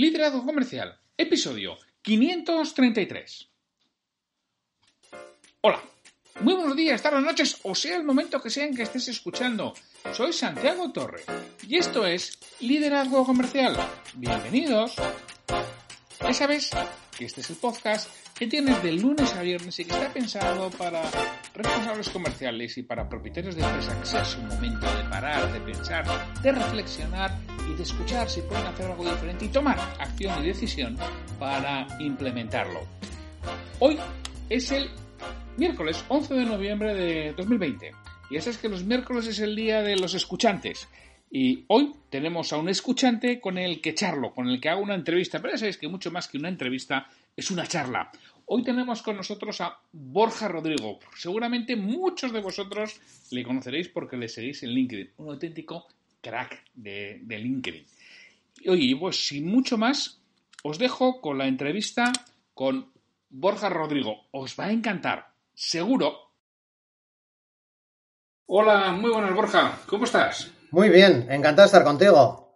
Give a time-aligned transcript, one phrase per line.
[0.00, 3.50] Liderazgo Comercial, episodio 533.
[5.60, 5.82] Hola,
[6.40, 9.74] muy buenos días, tardes, noches, o sea el momento que sea en que estés escuchando.
[10.14, 11.20] Soy Santiago Torre
[11.68, 13.76] y esto es Liderazgo Comercial.
[14.14, 14.94] Bienvenidos.
[16.18, 16.70] Ya sabes
[17.18, 20.70] que este es el podcast que tienes de lunes a viernes y que está pensado
[20.70, 21.02] para
[21.54, 26.06] responsables comerciales y para propietarios de empresas que sea su momento de parar, de pensar,
[26.40, 27.36] de reflexionar
[27.70, 30.96] y de escuchar si pueden hacer algo diferente y tomar acción y decisión
[31.38, 32.80] para implementarlo.
[33.78, 33.96] Hoy
[34.48, 34.90] es el
[35.56, 37.92] miércoles 11 de noviembre de 2020
[38.30, 40.88] y ya sabes que los miércoles es el día de los escuchantes.
[41.32, 44.96] Y hoy tenemos a un escuchante con el que charlo, con el que hago una
[44.96, 45.40] entrevista.
[45.40, 47.06] Pero ya sabéis que mucho más que una entrevista
[47.36, 48.10] es una charla.
[48.46, 50.98] Hoy tenemos con nosotros a Borja Rodrigo.
[51.16, 53.00] Seguramente muchos de vosotros
[53.30, 55.10] le conoceréis porque le seguís en LinkedIn.
[55.18, 55.86] Un auténtico
[56.20, 57.86] crack de, de LinkedIn.
[58.68, 60.20] Oye, pues sin mucho más,
[60.62, 62.12] os dejo con la entrevista
[62.54, 62.92] con
[63.30, 64.26] Borja Rodrigo.
[64.32, 65.32] Os va a encantar.
[65.54, 66.32] Seguro.
[68.46, 69.78] Hola, muy buenas Borja.
[69.86, 70.50] ¿Cómo estás?
[70.72, 72.48] Muy bien, encantado de estar contigo.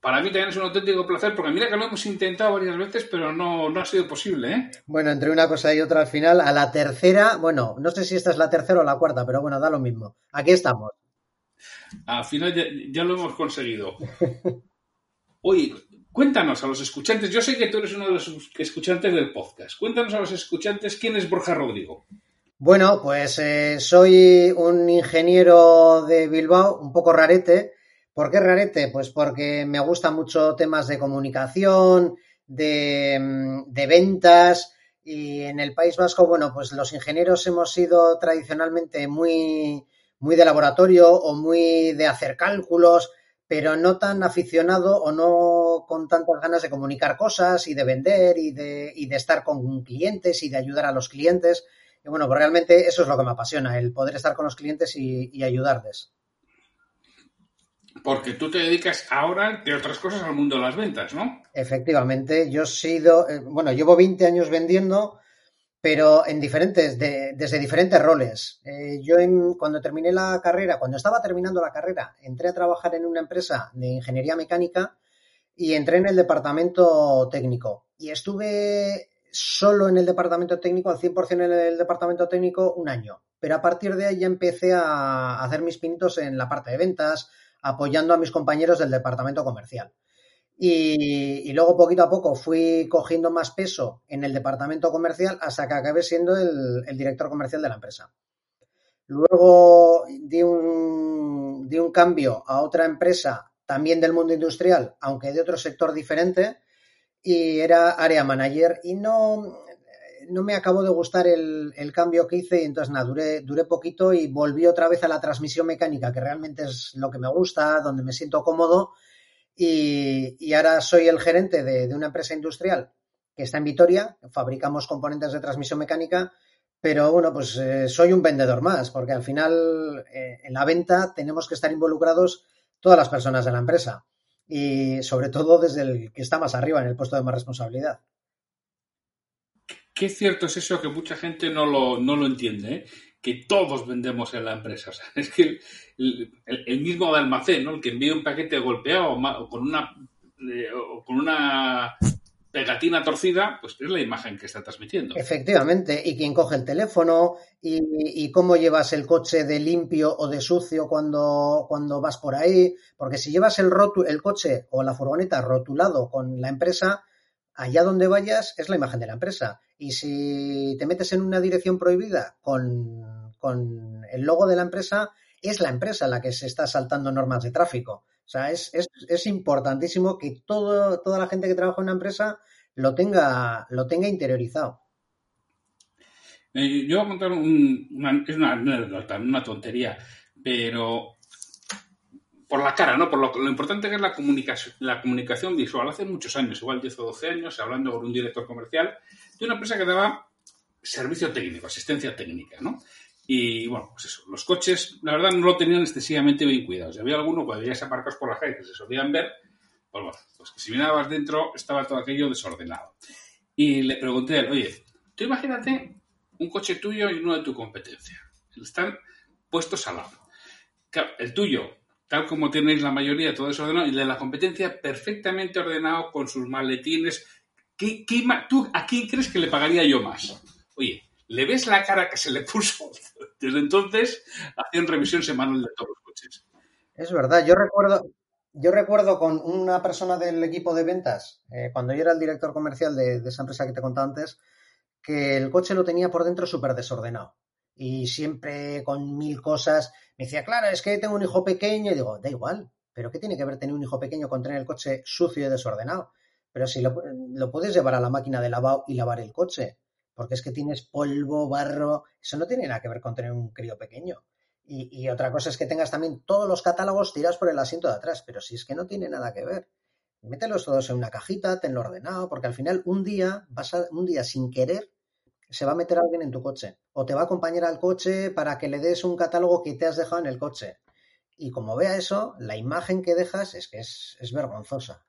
[0.00, 3.08] Para mí también es un auténtico placer, porque mira que lo hemos intentado varias veces,
[3.10, 4.70] pero no, no ha sido posible, ¿eh?
[4.86, 8.14] Bueno, entre una cosa y otra al final, a la tercera, bueno, no sé si
[8.14, 10.16] esta es la tercera o la cuarta, pero bueno, da lo mismo.
[10.32, 10.92] Aquí estamos.
[12.06, 12.54] Al final
[12.92, 13.96] ya, lo hemos conseguido.
[15.42, 15.74] Oye,
[16.12, 19.78] cuéntanos a los escuchantes, yo sé que tú eres uno de los escuchantes del podcast,
[19.78, 22.06] cuéntanos a los escuchantes quién es Borja Rodrigo.
[22.58, 27.74] Bueno, pues eh, soy un ingeniero de Bilbao, un poco rarete.
[28.12, 28.88] ¿Por qué rarete?
[28.88, 32.16] Pues porque me gustan mucho temas de comunicación,
[32.48, 34.74] de, de, ventas
[35.04, 39.86] y en el País Vasco, bueno, pues los ingenieros hemos sido tradicionalmente muy,
[40.20, 43.10] muy de laboratorio o muy de hacer cálculos,
[43.46, 48.36] pero no tan aficionado o no con tantas ganas de comunicar cosas y de vender
[48.36, 51.64] y de, y de estar con clientes y de ayudar a los clientes.
[52.04, 54.56] Y bueno, pues realmente eso es lo que me apasiona, el poder estar con los
[54.56, 56.12] clientes y, y ayudarles.
[58.04, 61.42] Porque tú te dedicas ahora, entre otras cosas, al mundo de las ventas, ¿no?
[61.52, 65.18] Efectivamente, yo he sido, eh, bueno, llevo 20 años vendiendo,
[65.80, 68.60] pero en diferentes, de, desde diferentes roles.
[68.64, 72.94] Eh, yo en, cuando terminé la carrera, cuando estaba terminando la carrera, entré a trabajar
[72.94, 74.96] en una empresa de ingeniería mecánica
[75.54, 77.86] y entré en el departamento técnico.
[77.96, 83.22] Y estuve solo en el departamento técnico, al 100% en el departamento técnico, un año.
[83.38, 86.76] Pero a partir de ahí ya empecé a hacer mis pinitos en la parte de
[86.76, 87.30] ventas,
[87.62, 89.92] apoyando a mis compañeros del departamento comercial.
[90.60, 95.68] Y, y, luego poquito a poco fui cogiendo más peso en el departamento comercial hasta
[95.68, 98.12] que acabé siendo el, el director comercial de la empresa.
[99.06, 105.40] Luego di un, di un cambio a otra empresa también del mundo industrial, aunque de
[105.40, 106.58] otro sector diferente,
[107.22, 109.64] y era área manager y no,
[110.28, 113.64] no me acabó de gustar el, el, cambio que hice y entonces nada, duré, duré
[113.64, 117.28] poquito y volví otra vez a la transmisión mecánica, que realmente es lo que me
[117.28, 118.92] gusta, donde me siento cómodo
[119.60, 122.92] y, ahora soy el gerente de, de, una empresa industrial
[123.34, 126.32] que está en Vitoria, fabricamos componentes de transmisión mecánica,
[126.80, 131.12] pero bueno, pues eh, soy un vendedor más, porque al final eh, en la venta
[131.14, 132.44] tenemos que estar involucrados
[132.80, 134.06] todas las personas de la empresa
[134.46, 138.00] y sobre todo desde el que está más arriba, en el puesto de más responsabilidad.
[139.92, 142.84] Qué cierto es eso que mucha gente no lo, no lo entiende, ¿eh?
[143.20, 144.90] que todos vendemos en la empresa.
[144.90, 145.58] O sea, es que
[145.98, 147.74] el, mismo de almacén, ¿no?
[147.74, 149.94] el que envía un paquete golpeado o con una,
[150.38, 151.96] eh, o con una
[152.50, 155.14] pegatina torcida, pues es la imagen que está transmitiendo.
[155.16, 157.80] Efectivamente, y quien coge el teléfono y,
[158.24, 162.74] y, cómo llevas el coche de limpio o de sucio cuando, cuando vas por ahí,
[162.96, 167.04] porque si llevas el, rotu el coche o la furgoneta rotulado con la empresa,
[167.54, 169.60] allá donde vayas es la imagen de la empresa.
[169.76, 175.12] Y si te metes en una dirección prohibida con, con el logo de la empresa,
[175.42, 178.04] es la empresa la que se está saltando normas de tráfico.
[178.24, 181.92] O sea, es, es, es importantísimo que todo, toda la gente que trabaja en una
[181.92, 182.38] empresa
[182.74, 184.80] lo tenga, lo tenga interiorizado.
[186.54, 189.98] Eh, yo voy a contar un, una, es una anécdota, una tontería,
[190.42, 191.18] pero
[192.48, 193.10] por la cara, ¿no?
[193.10, 195.88] Por lo, importante que es la comunicación, la comunicación visual.
[195.88, 198.96] Hace muchos años, igual 10 o 12 años, hablando con un director comercial
[199.38, 200.26] de una empresa que daba
[200.82, 202.78] servicio técnico, asistencia técnica, ¿no?
[203.30, 206.96] Y bueno, pues eso, los coches, la verdad, no lo tenían excesivamente bien cuidados.
[206.96, 209.30] Y había alguno cuando veías aparcados por la calle que se solían ver,
[209.90, 212.94] pues bueno, pues que si mirabas dentro estaba todo aquello desordenado.
[213.54, 216.00] Y le pregunté a él, oye, tú imagínate
[216.38, 218.18] un coche tuyo y uno de tu competencia.
[218.56, 218.98] Están
[219.50, 220.10] puestos al lado.
[220.88, 221.76] Claro, el tuyo,
[222.06, 226.28] tal como tenéis la mayoría, todo desordenado, y el de la competencia perfectamente ordenado con
[226.28, 227.26] sus maletines.
[227.76, 228.06] ¿Qué,
[228.48, 230.42] tú, ¿A quién crees que le pagaría yo más?
[230.76, 232.90] Oye, ¿le ves la cara que se le puso?
[233.40, 234.22] Desde entonces
[234.56, 236.44] hacían revisión semanal de todos los coches.
[236.94, 238.10] Es verdad, yo recuerdo,
[238.52, 242.52] yo recuerdo con una persona del equipo de ventas, eh, cuando yo era el director
[242.52, 244.38] comercial de, esa empresa que te contaba antes,
[245.00, 247.36] que el coche lo tenía por dentro súper desordenado.
[247.76, 249.92] Y siempre con mil cosas.
[250.18, 251.92] Me decía, claro, es que tengo un hijo pequeño.
[251.92, 254.58] Y digo, da igual, pero ¿qué tiene que ver tener un hijo pequeño con tener
[254.58, 256.10] el coche sucio y desordenado?
[256.50, 259.78] Pero si lo, lo puedes llevar a la máquina de lavado y lavar el coche,
[260.18, 263.50] porque es que tienes polvo, barro, eso no tiene nada que ver con tener un
[263.50, 264.24] crío pequeño.
[264.64, 267.94] Y, otra cosa es que tengas también todos los catálogos tirados por el asiento de
[267.94, 269.70] atrás, pero si es que no tiene nada que ver.
[270.22, 274.04] Mételos todos en una cajita, tenlo ordenado, porque al final un día, vas a, un
[274.06, 274.90] día sin querer,
[275.48, 276.78] se va a meter alguien en tu coche.
[276.94, 279.86] O te va a acompañar al coche para que le des un catálogo que te
[279.86, 280.80] has dejado en el coche.
[281.36, 285.06] Y como vea eso, la imagen que dejas es que es, vergonzosa.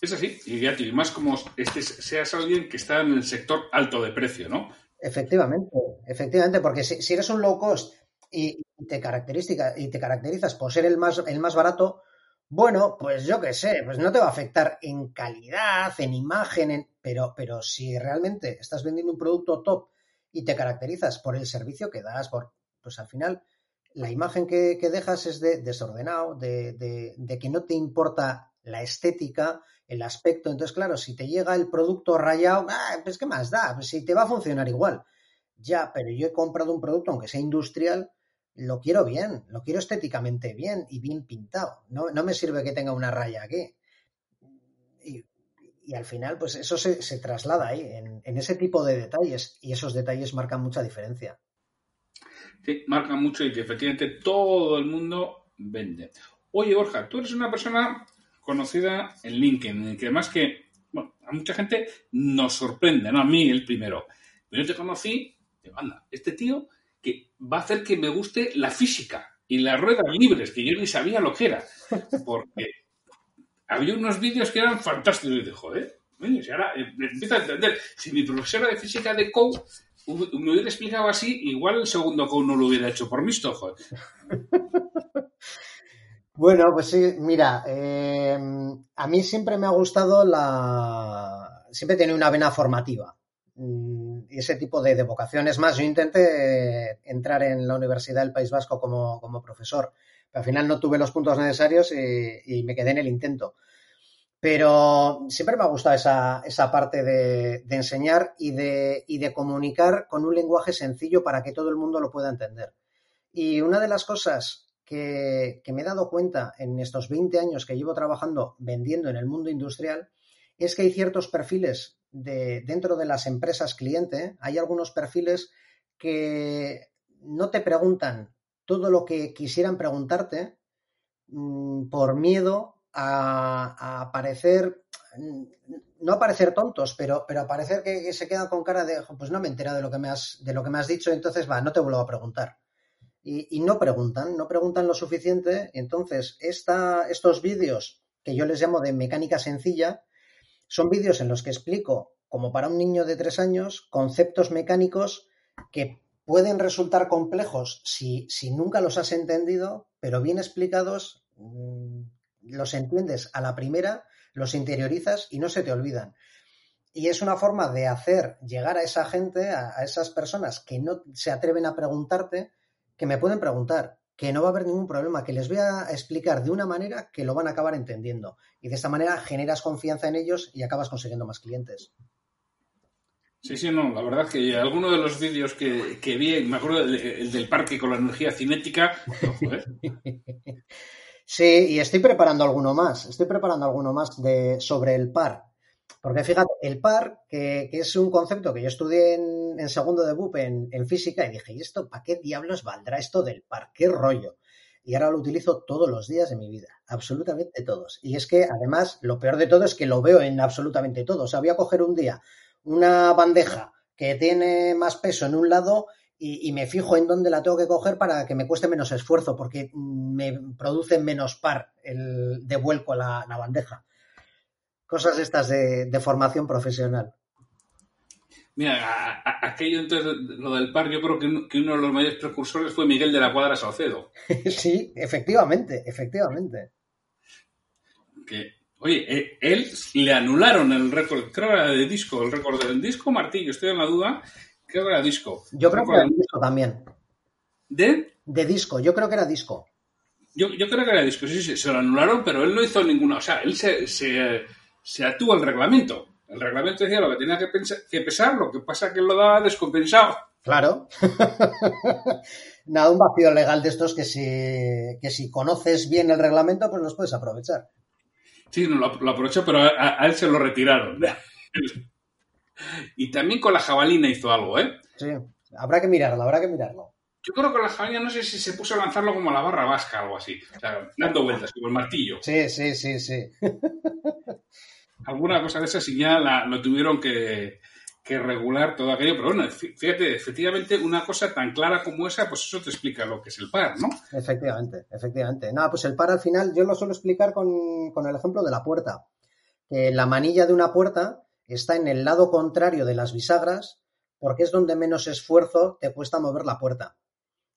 [0.00, 4.12] Es así, y más como este seas alguien que está en el sector alto de
[4.12, 4.70] precio, ¿no?
[4.98, 7.94] Efectivamente, efectivamente, porque si, eres un low cost
[8.30, 12.02] y te, caracteriza, y te caracterizas por ser el más, el más barato,
[12.48, 16.88] bueno, pues yo qué sé, pues no te va a afectar en calidad, en imagen,
[17.00, 19.88] pero, pero si realmente estás vendiendo un producto top
[20.30, 23.42] y te caracterizas por el servicio que das, por, pues al final
[23.94, 28.82] la imagen que, dejas es de desordenado, de, de, de, que no te importa la
[28.82, 30.50] estética, el aspecto.
[30.50, 34.04] Entonces, claro, si te llega el producto rayado, ah, pues qué más da, pues si
[34.04, 35.02] te va a funcionar igual.
[35.56, 38.10] Ya, pero yo he comprado un producto, aunque sea industrial,
[38.54, 41.84] lo quiero bien, lo quiero estéticamente bien y bien pintado.
[41.88, 43.74] No, me sirve que tenga una raya aquí.
[45.04, 49.72] Y, al final, pues eso se, traslada ahí, en, en, ese tipo de detalles, y
[49.72, 51.38] esos detalles marcan mucha diferencia.
[52.64, 56.12] Sí, marcan mucho y que efectivamente todo el mundo vende.
[56.52, 58.06] Oye, Borja, tú eres una persona
[58.42, 63.20] conocida en LinkedIn, que además que, bueno, a mucha gente nos sorprende, ¿no?
[63.20, 64.06] A mí el primero.
[64.50, 66.68] Pero yo te conocí, de anda, este tío
[67.00, 70.78] que va a hacer que me guste la física y las ruedas libres, que yo
[70.78, 71.64] ni sabía lo que era,
[72.24, 72.66] porque
[73.66, 77.78] había unos vídeos que eran fantásticos y dije, joder, si ahora eh, empiezo a entender,
[77.96, 79.52] si mi profesora de física de COU
[80.06, 83.80] me hubiera explicado así, igual el segundo COU no lo hubiera hecho por mis ojos.
[86.34, 91.66] Bueno, pues sí, mira, em, a mí siempre me ha gustado la...
[91.70, 93.14] Siempre tiene una vena formativa
[93.54, 98.50] mm, y ese tipo de, vocaciones más, yo intenté entrar en la Universidad del País
[98.50, 99.92] Vasco como, profesor,
[100.30, 103.54] pero al final no tuve los puntos necesarios y, me quedé en el intento.
[104.40, 109.32] Pero siempre me ha gustado esa, esa parte de, de enseñar y de, y de
[109.32, 112.74] comunicar con un lenguaje sencillo para que todo el mundo lo pueda entender.
[113.32, 117.76] Y una de las cosas que, me he dado cuenta en estos 20 años que
[117.76, 120.10] llevo trabajando vendiendo en el mundo industrial
[120.58, 125.50] es que hay ciertos perfiles de, dentro de las empresas cliente, hay algunos perfiles
[125.96, 126.90] que
[127.20, 128.34] no te preguntan
[128.66, 130.58] todo lo que quisieran preguntarte
[131.28, 134.84] mm, por miedo a, a parecer,
[136.00, 139.30] no a parecer tontos, pero, pero a parecer que, se quedan con cara de, pues
[139.30, 141.10] no me he enterado de lo que me has, de lo que me has dicho,
[141.10, 142.58] entonces va, no te vuelvo a preguntar
[143.24, 145.70] y, no preguntan, no preguntan lo suficiente.
[145.74, 150.04] Entonces, estos vídeos que yo les llamo de mecánica sencilla,
[150.66, 155.28] son vídeos en los que explico, como para un niño de tres años, conceptos mecánicos
[155.70, 162.02] que pueden resultar complejos si, si nunca los has entendido, pero bien explicados, mm,
[162.42, 166.14] los entiendes a la primera, los interiorizas y no se te olvidan.
[166.94, 171.02] Y es una forma de hacer llegar a esa gente, a esas personas que no
[171.14, 172.52] se atreven a preguntarte,
[172.96, 175.90] que me pueden preguntar, que no va a haber ningún problema, que les voy a
[175.90, 178.36] explicar de una manera que lo van a acabar entendiendo.
[178.60, 181.92] Y de esta manera generas confianza en ellos y acabas consiguiendo más clientes.
[183.42, 187.32] Sí, sí, no, la verdad que alguno de los vídeos que, vi, me acuerdo el,
[187.32, 188.92] del parque con la energía cinética.
[191.26, 195.42] sí, y estoy preparando alguno más, estoy preparando alguno más de, sobre el par.
[196.00, 200.36] Porque fíjate, el par, que, es un concepto que yo estudié en, segundo de BUP
[200.36, 203.70] en, física, y dije, ¿y esto para qué diablos valdrá esto del par?
[203.74, 204.36] ¿Qué rollo?
[204.84, 208.00] y ahora lo utilizo todos los días de mi vida, absolutamente todos.
[208.02, 211.22] Y es que además lo peor de todo es que lo veo en absolutamente todo.
[211.22, 212.20] O sea, voy a coger un día
[212.64, 215.86] una bandeja que tiene más peso en un lado
[216.18, 219.34] y, me fijo en dónde la tengo que coger para que me cueste menos esfuerzo,
[219.34, 223.84] porque me produce menos par el de vuelco la, la bandeja.
[224.92, 227.14] Cosas estas de, de formación profesional.
[228.56, 232.86] Mira, aquello entonces, lo del par, yo creo que, uno de los mayores precursores fue
[232.86, 234.12] Miguel de la Cuadra Salcedo.
[234.50, 236.72] sí, efectivamente, efectivamente.
[238.26, 242.62] Que, oye, eh, él le anularon el récord, creo que era de disco, el récord
[242.62, 244.22] del disco Martillo, estoy en la duda,
[244.66, 245.44] creo que era disco.
[245.52, 246.84] Yo creo que era disco también.
[247.66, 248.18] ¿De?
[248.26, 249.66] De disco, yo creo que era disco.
[250.34, 252.84] Yo, yo creo que era disco, sí, sí, se lo anularon, pero él no hizo
[252.84, 254.42] ninguna, o sea, él se, se,
[254.82, 256.08] se atuvo al reglamento.
[256.28, 257.50] El reglamento decía lo que tenía que,
[257.90, 260.16] que pesar, lo que pasa es que lo daba descompensado.
[260.42, 260.88] Claro.
[262.66, 264.20] Nada, un vacío legal de estos que si,
[265.00, 267.68] que si conoces bien el reglamento, pues los puedes aprovechar.
[268.50, 271.00] Sí, no, lo, aprovechó, pero a, él se lo retiraron.
[272.96, 274.72] y también con la jabalina hizo algo, ¿eh?
[274.96, 275.08] Sí,
[275.56, 276.91] habrá que mirarlo, habrá que mirarlo.
[277.24, 279.42] Yo creo que con la jabalina no sé si se puso a lanzarlo como la
[279.42, 280.40] barra vasca, algo así.
[280.56, 282.18] O sea, dando vueltas, como el martillo.
[282.20, 283.30] Sí, sí, sí, sí.
[285.06, 287.60] alguna cosa de esas y ya lo tuvieron que,
[288.04, 289.14] regular todo aquello.
[289.14, 293.22] Pero bueno, fíjate, efectivamente, una cosa tan clara como esa, pues eso te explica lo
[293.22, 293.88] que es el par, ¿no?
[294.12, 295.52] Efectivamente, efectivamente.
[295.52, 298.62] Nada, pues el par al final yo lo suelo explicar con, el ejemplo de la
[298.62, 299.06] puerta.
[299.68, 303.80] Que la manilla de una puerta está en el lado contrario de las bisagras
[304.18, 306.96] porque es donde menos esfuerzo te cuesta mover la puerta.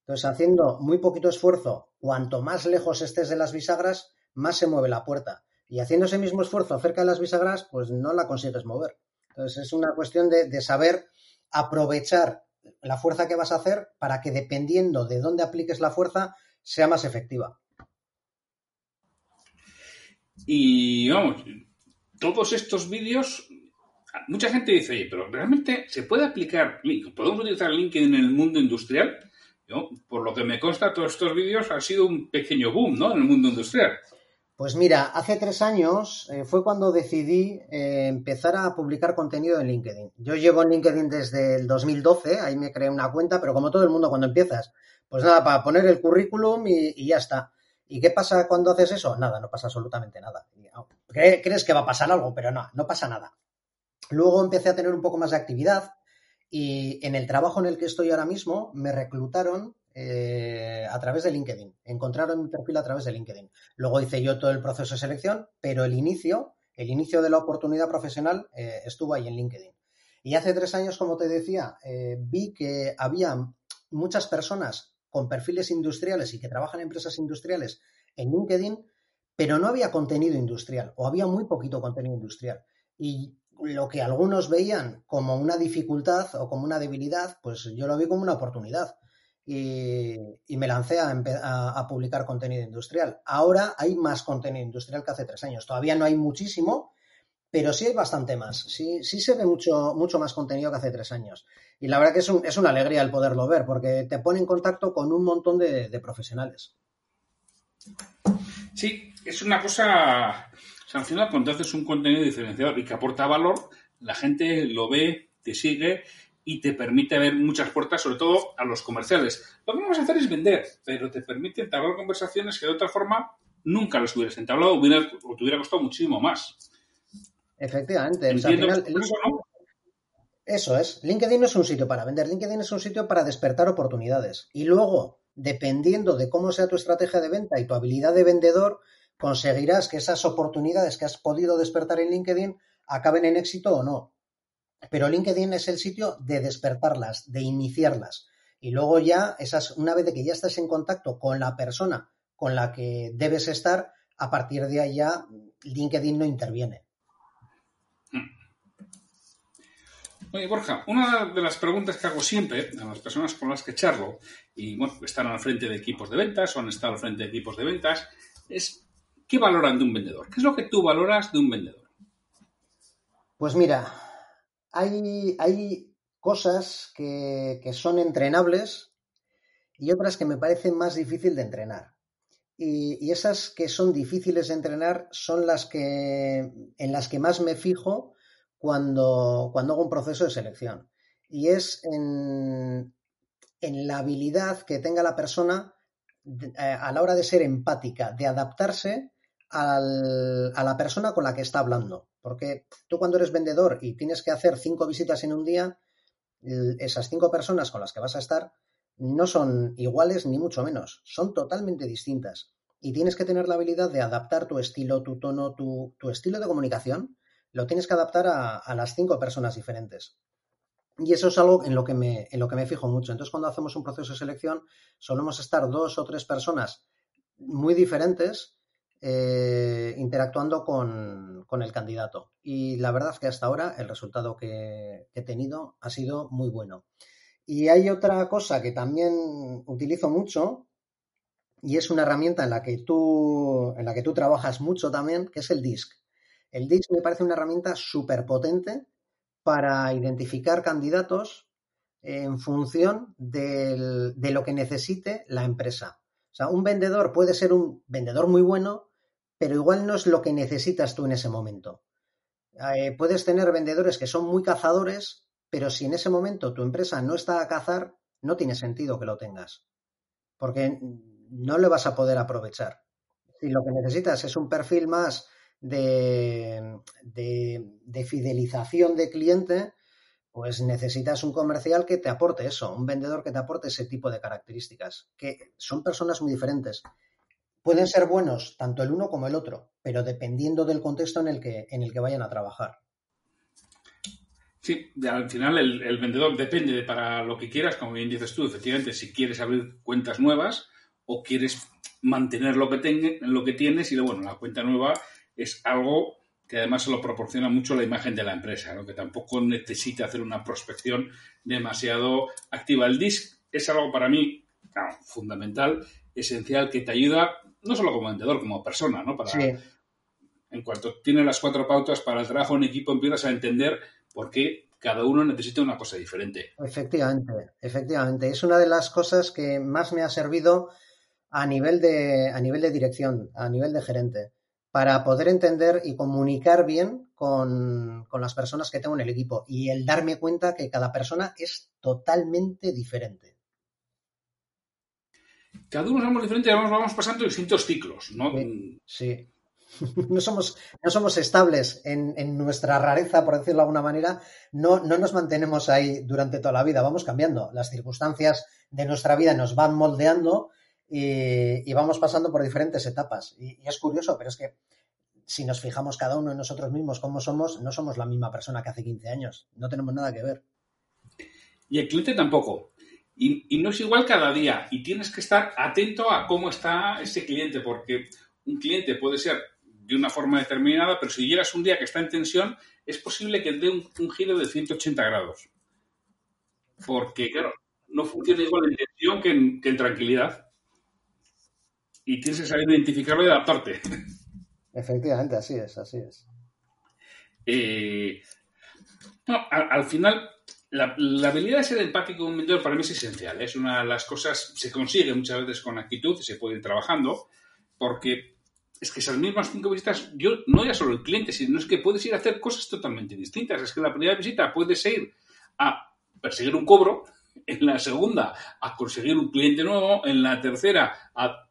[0.06, 4.88] Entonces, haciendo muy poquito esfuerzo, cuanto más lejos estés de las bisagras, más se mueve
[4.88, 5.44] la puerta.
[5.68, 9.00] Y haciendo ese mismo esfuerzo cerca de las bisagras, pues no la consigues mover.
[9.30, 11.08] Entonces es una cuestión de, saber
[11.52, 12.44] aprovechar
[12.84, 16.88] la fuerza que vas a hacer para que dependiendo de dónde apliques la fuerza sea
[16.88, 17.60] más efectiva.
[20.46, 21.44] Y vamos,
[22.20, 23.50] todos estos vídeos,
[24.28, 26.82] mucha gente dice, pero realmente se puede aplicar,
[27.16, 29.18] podemos utilizar LinkedIn en el mundo industrial.
[30.08, 33.12] Por lo que me consta, todos estos vídeos han sido un pequeño boom, ¿no?
[33.12, 33.98] En el mundo industrial.
[34.56, 39.68] Pues mira, hace tres años eh, fue cuando decidí eh, empezar a publicar contenido en
[39.68, 40.14] LinkedIn.
[40.18, 43.84] Yo llevo en LinkedIn desde el 2012, ahí me creé una cuenta, pero como todo
[43.84, 44.72] el mundo cuando empiezas,
[45.10, 47.52] pues nada, para poner el currículum y, ya está.
[47.88, 49.18] ¿Y qué pasa cuando haces eso?
[49.18, 50.48] Nada, no pasa absolutamente nada.
[51.08, 53.34] Crees que va a pasar algo, pero no, no pasa nada.
[54.10, 55.96] Luego empecé a tener un poco más de actividad
[56.50, 61.24] y en el trabajo en el que estoy ahora mismo me reclutaron eh, a través
[61.24, 61.74] de LinkedIn.
[61.86, 63.50] Encontraron mi perfil a través de LinkedIn.
[63.78, 67.38] Luego hice yo todo el proceso de selección, pero el inicio, el inicio de la
[67.38, 69.72] oportunidad profesional eh, estuvo ahí en LinkedIn.
[70.22, 73.38] Y hace tres años, como te decía, eh, vi que había
[73.92, 77.80] muchas personas con perfiles industriales y que trabajan en empresas industriales
[78.18, 78.86] en LinkedIn,
[79.36, 82.66] pero no había contenido industrial o había muy poquito contenido industrial.
[82.98, 87.98] Y lo que algunos veían como una dificultad o como una debilidad, pues yo lo
[87.98, 88.96] vi como una oportunidad
[89.46, 90.18] y,
[90.50, 93.22] me lancé a, publicar contenido industrial.
[93.26, 95.66] Ahora hay más contenido industrial que hace tres años.
[95.66, 96.94] Todavía no hay muchísimo,
[97.50, 98.58] pero sí hay bastante más.
[98.58, 101.46] Sí, sí se ve mucho, mucho más contenido que hace tres años.
[101.80, 104.46] Y la verdad que es, es una alegría el poderlo ver, porque te pone en
[104.46, 106.76] contacto con un montón de profesionales.
[108.74, 110.52] Sí, es una cosa.
[110.86, 113.56] Sancionada cuando haces un contenido diferenciado y que aporta valor,
[114.00, 116.04] la gente lo ve, te sigue
[116.44, 119.44] y te permite ver muchas puertas, sobre todo a los comerciales.
[119.66, 122.88] Lo que vamos a hacer es vender, pero te permite entablar conversaciones que de otra
[122.88, 123.32] forma
[123.64, 126.56] nunca las hubieras entablado o, te hubiera costado muchísimo más.
[127.58, 128.36] Efectivamente.
[130.46, 131.04] eso es.
[131.04, 132.28] LinkedIn no es un sitio para vender.
[132.28, 134.50] LinkedIn es un sitio para despertar oportunidades.
[134.54, 138.82] Y luego, dependiendo de cómo sea tu estrategia de venta y tu habilidad de vendedor,
[139.18, 142.58] conseguirás que esas oportunidades que has podido despertar en LinkedIn
[142.88, 144.14] acaben en éxito o no.
[144.90, 148.28] Pero LinkedIn es el sitio de despertarlas, de iniciarlas.
[148.60, 152.12] Y luego ya, esas, una vez de que ya estás en contacto con la persona
[152.36, 155.26] con la que debes estar, a partir de ahí ya
[155.64, 156.86] LinkedIn no interviene.
[158.12, 158.28] Hmm.
[160.34, 163.74] Oye, Borja, una de las preguntas que hago siempre a las personas con las que
[163.74, 164.20] charlo,
[164.54, 167.30] y bueno, están al frente de equipos de ventas o han estado al frente de
[167.30, 168.08] equipos de ventas,
[168.50, 168.85] es
[169.28, 170.28] ¿qué valoran de un vendedor?
[170.30, 171.90] ¿Qué es lo que tú valoras de un vendedor?
[173.38, 173.94] Pues mira,
[174.72, 178.94] hay, cosas que, son entrenables
[179.78, 181.94] y otras que me parecen más difícil de entrenar.
[182.58, 186.40] Y, esas que son difíciles de entrenar son las que
[186.78, 188.14] en las que más me fijo
[188.58, 190.90] cuando, cuando hago un proceso de selección.
[191.28, 192.96] Y es en,
[193.60, 195.76] en la habilidad que tenga la persona
[196.26, 199.12] eh, a la hora de ser empática, de adaptarse
[199.56, 202.10] a la persona con la que está hablando.
[202.22, 205.80] Porque tú cuando eres vendedor y tienes que hacer cinco visitas en un día,
[206.42, 208.52] esas cinco personas con las que vas a estar
[208.98, 212.54] no son iguales ni mucho menos, son totalmente distintas.
[212.80, 216.48] Y tienes que tener la habilidad de adaptar tu estilo, tu tono, tu, estilo de
[216.48, 217.18] comunicación,
[217.52, 220.18] lo tienes que adaptar a, las cinco personas diferentes.
[220.98, 223.12] Y eso es algo en lo, que me, en lo que me fijo mucho.
[223.12, 224.64] Entonces, cuando hacemos un proceso de selección,
[224.98, 226.86] solemos estar dos o tres personas
[227.38, 228.55] muy diferentes
[229.08, 232.32] eh, interactuando con, el candidato.
[232.42, 236.50] Y la verdad es que hasta ahora el resultado que he tenido ha sido muy
[236.50, 236.86] bueno.
[237.46, 239.14] Y hay otra cosa que también
[239.68, 240.68] utilizo mucho
[241.62, 245.28] y es una herramienta en la que tú, en la que tú trabajas mucho también,
[245.28, 245.94] que es el DISC.
[246.50, 248.88] El DISC me parece una herramienta súper potente
[249.44, 251.48] para identificar candidatos
[252.02, 256.00] en función de lo que necesite la empresa.
[256.32, 258.90] O sea, un vendedor puede ser un vendedor muy bueno,
[259.38, 261.84] pero igual no es lo que necesitas tú en ese momento.
[262.76, 265.26] Eh, puedes tener vendedores que son muy cazadores
[265.56, 269.06] pero si en ese momento tu empresa no está a cazar, no tiene sentido que
[269.06, 269.66] lo tengas,
[270.38, 272.82] porque no le vas a poder aprovechar.
[273.40, 275.28] Si lo que necesitas es un perfil más
[275.62, 279.74] de, de, fidelización de cliente,
[280.32, 284.12] pues necesitas un comercial que te aporte eso, un vendedor que te aporte ese tipo
[284.12, 286.84] de características, que son personas muy diferentes.
[287.66, 291.40] Pueden ser buenos tanto el uno como el otro, pero dependiendo del contexto en el
[291.40, 292.78] que, en el que vayan a trabajar.
[294.62, 298.46] Sí, al final el, vendedor depende de para lo que quieras, como bien dices tú,
[298.46, 300.68] efectivamente, si quieres abrir cuentas nuevas
[301.06, 301.68] o quieres
[302.04, 304.94] mantener lo que, lo que tienes y bueno, la cuenta nueva
[305.36, 306.18] es algo
[306.48, 310.22] que además se lo proporciona mucho la imagen de la empresa, que tampoco necesita hacer
[310.22, 311.10] una prospección
[311.44, 312.86] demasiado activa.
[312.86, 314.48] El DISC es algo para mí
[315.04, 317.32] fundamental, esencial, que te ayuda
[317.66, 319.18] no solo como vendedor, como persona, ¿no?
[319.18, 323.80] Para, En cuanto tienes las cuatro pautas para el trabajo en equipo, empiezas a entender
[324.14, 326.54] porque cada uno necesita una cosa diferente.
[326.58, 328.30] Efectivamente, efectivamente.
[328.30, 330.70] Es una de las cosas que más me ha servido
[331.32, 334.32] a nivel de, a nivel de dirección, a nivel de gerente,
[334.72, 339.70] para poder entender y comunicar bien con, las personas que tengo en el equipo y
[339.70, 343.35] el darme cuenta que cada persona es totalmente diferente.
[345.70, 348.32] Cada uno somos diferentes y vamos, pasando distintos ciclos, ¿no?
[348.86, 349.28] sí.
[350.10, 354.98] no somos, no somos estables en, nuestra rareza, por decirlo de alguna manera, no, no
[354.98, 357.50] nos mantenemos ahí durante toda la vida, vamos cambiando.
[357.54, 360.52] Las circunstancias de nuestra vida nos van moldeando
[360.88, 363.36] y, vamos pasando por diferentes etapas.
[363.40, 364.56] Y, es curioso, pero es que
[365.26, 368.62] si nos fijamos cada uno en nosotros mismos cómo somos, no somos la misma persona
[368.62, 370.44] que hace 15 años, no tenemos nada que ver.
[371.68, 372.72] Y el cliente tampoco.
[373.16, 374.68] Y, y no es igual cada día.
[374.72, 378.06] Y tienes que estar atento a cómo está ese cliente, porque
[378.46, 382.00] un cliente puede ser de una forma determinada, pero si llegas un día que está
[382.00, 385.50] en tensión, es posible que dé un, giro de 180 grados.
[386.86, 387.54] Porque, claro,
[387.88, 389.22] no funciona igual en tensión
[389.62, 390.48] que en, tranquilidad.
[392.04, 393.82] Y tienes que saber identificarlo y adaptarte.
[394.74, 396.28] Efectivamente, así es, así es.
[397.46, 398.22] Eh,
[399.28, 400.30] al, final,
[400.76, 403.42] la, habilidad de ser empático un vendedor para mí es esencial.
[403.42, 406.62] Es una de las cosas, se consigue muchas veces con actitud y se puede ir
[406.62, 407.28] trabajando,
[407.78, 408.36] porque
[408.80, 411.78] es que esas mismas cinco visitas, yo no ya solo el cliente, sino es que
[411.78, 413.62] puedes ir a hacer cosas totalmente distintas.
[413.62, 415.14] Es que la primera visita puedes ir
[415.58, 417.06] a perseguir un cobro,
[417.46, 421.48] en la segunda a conseguir un cliente nuevo, en la tercera a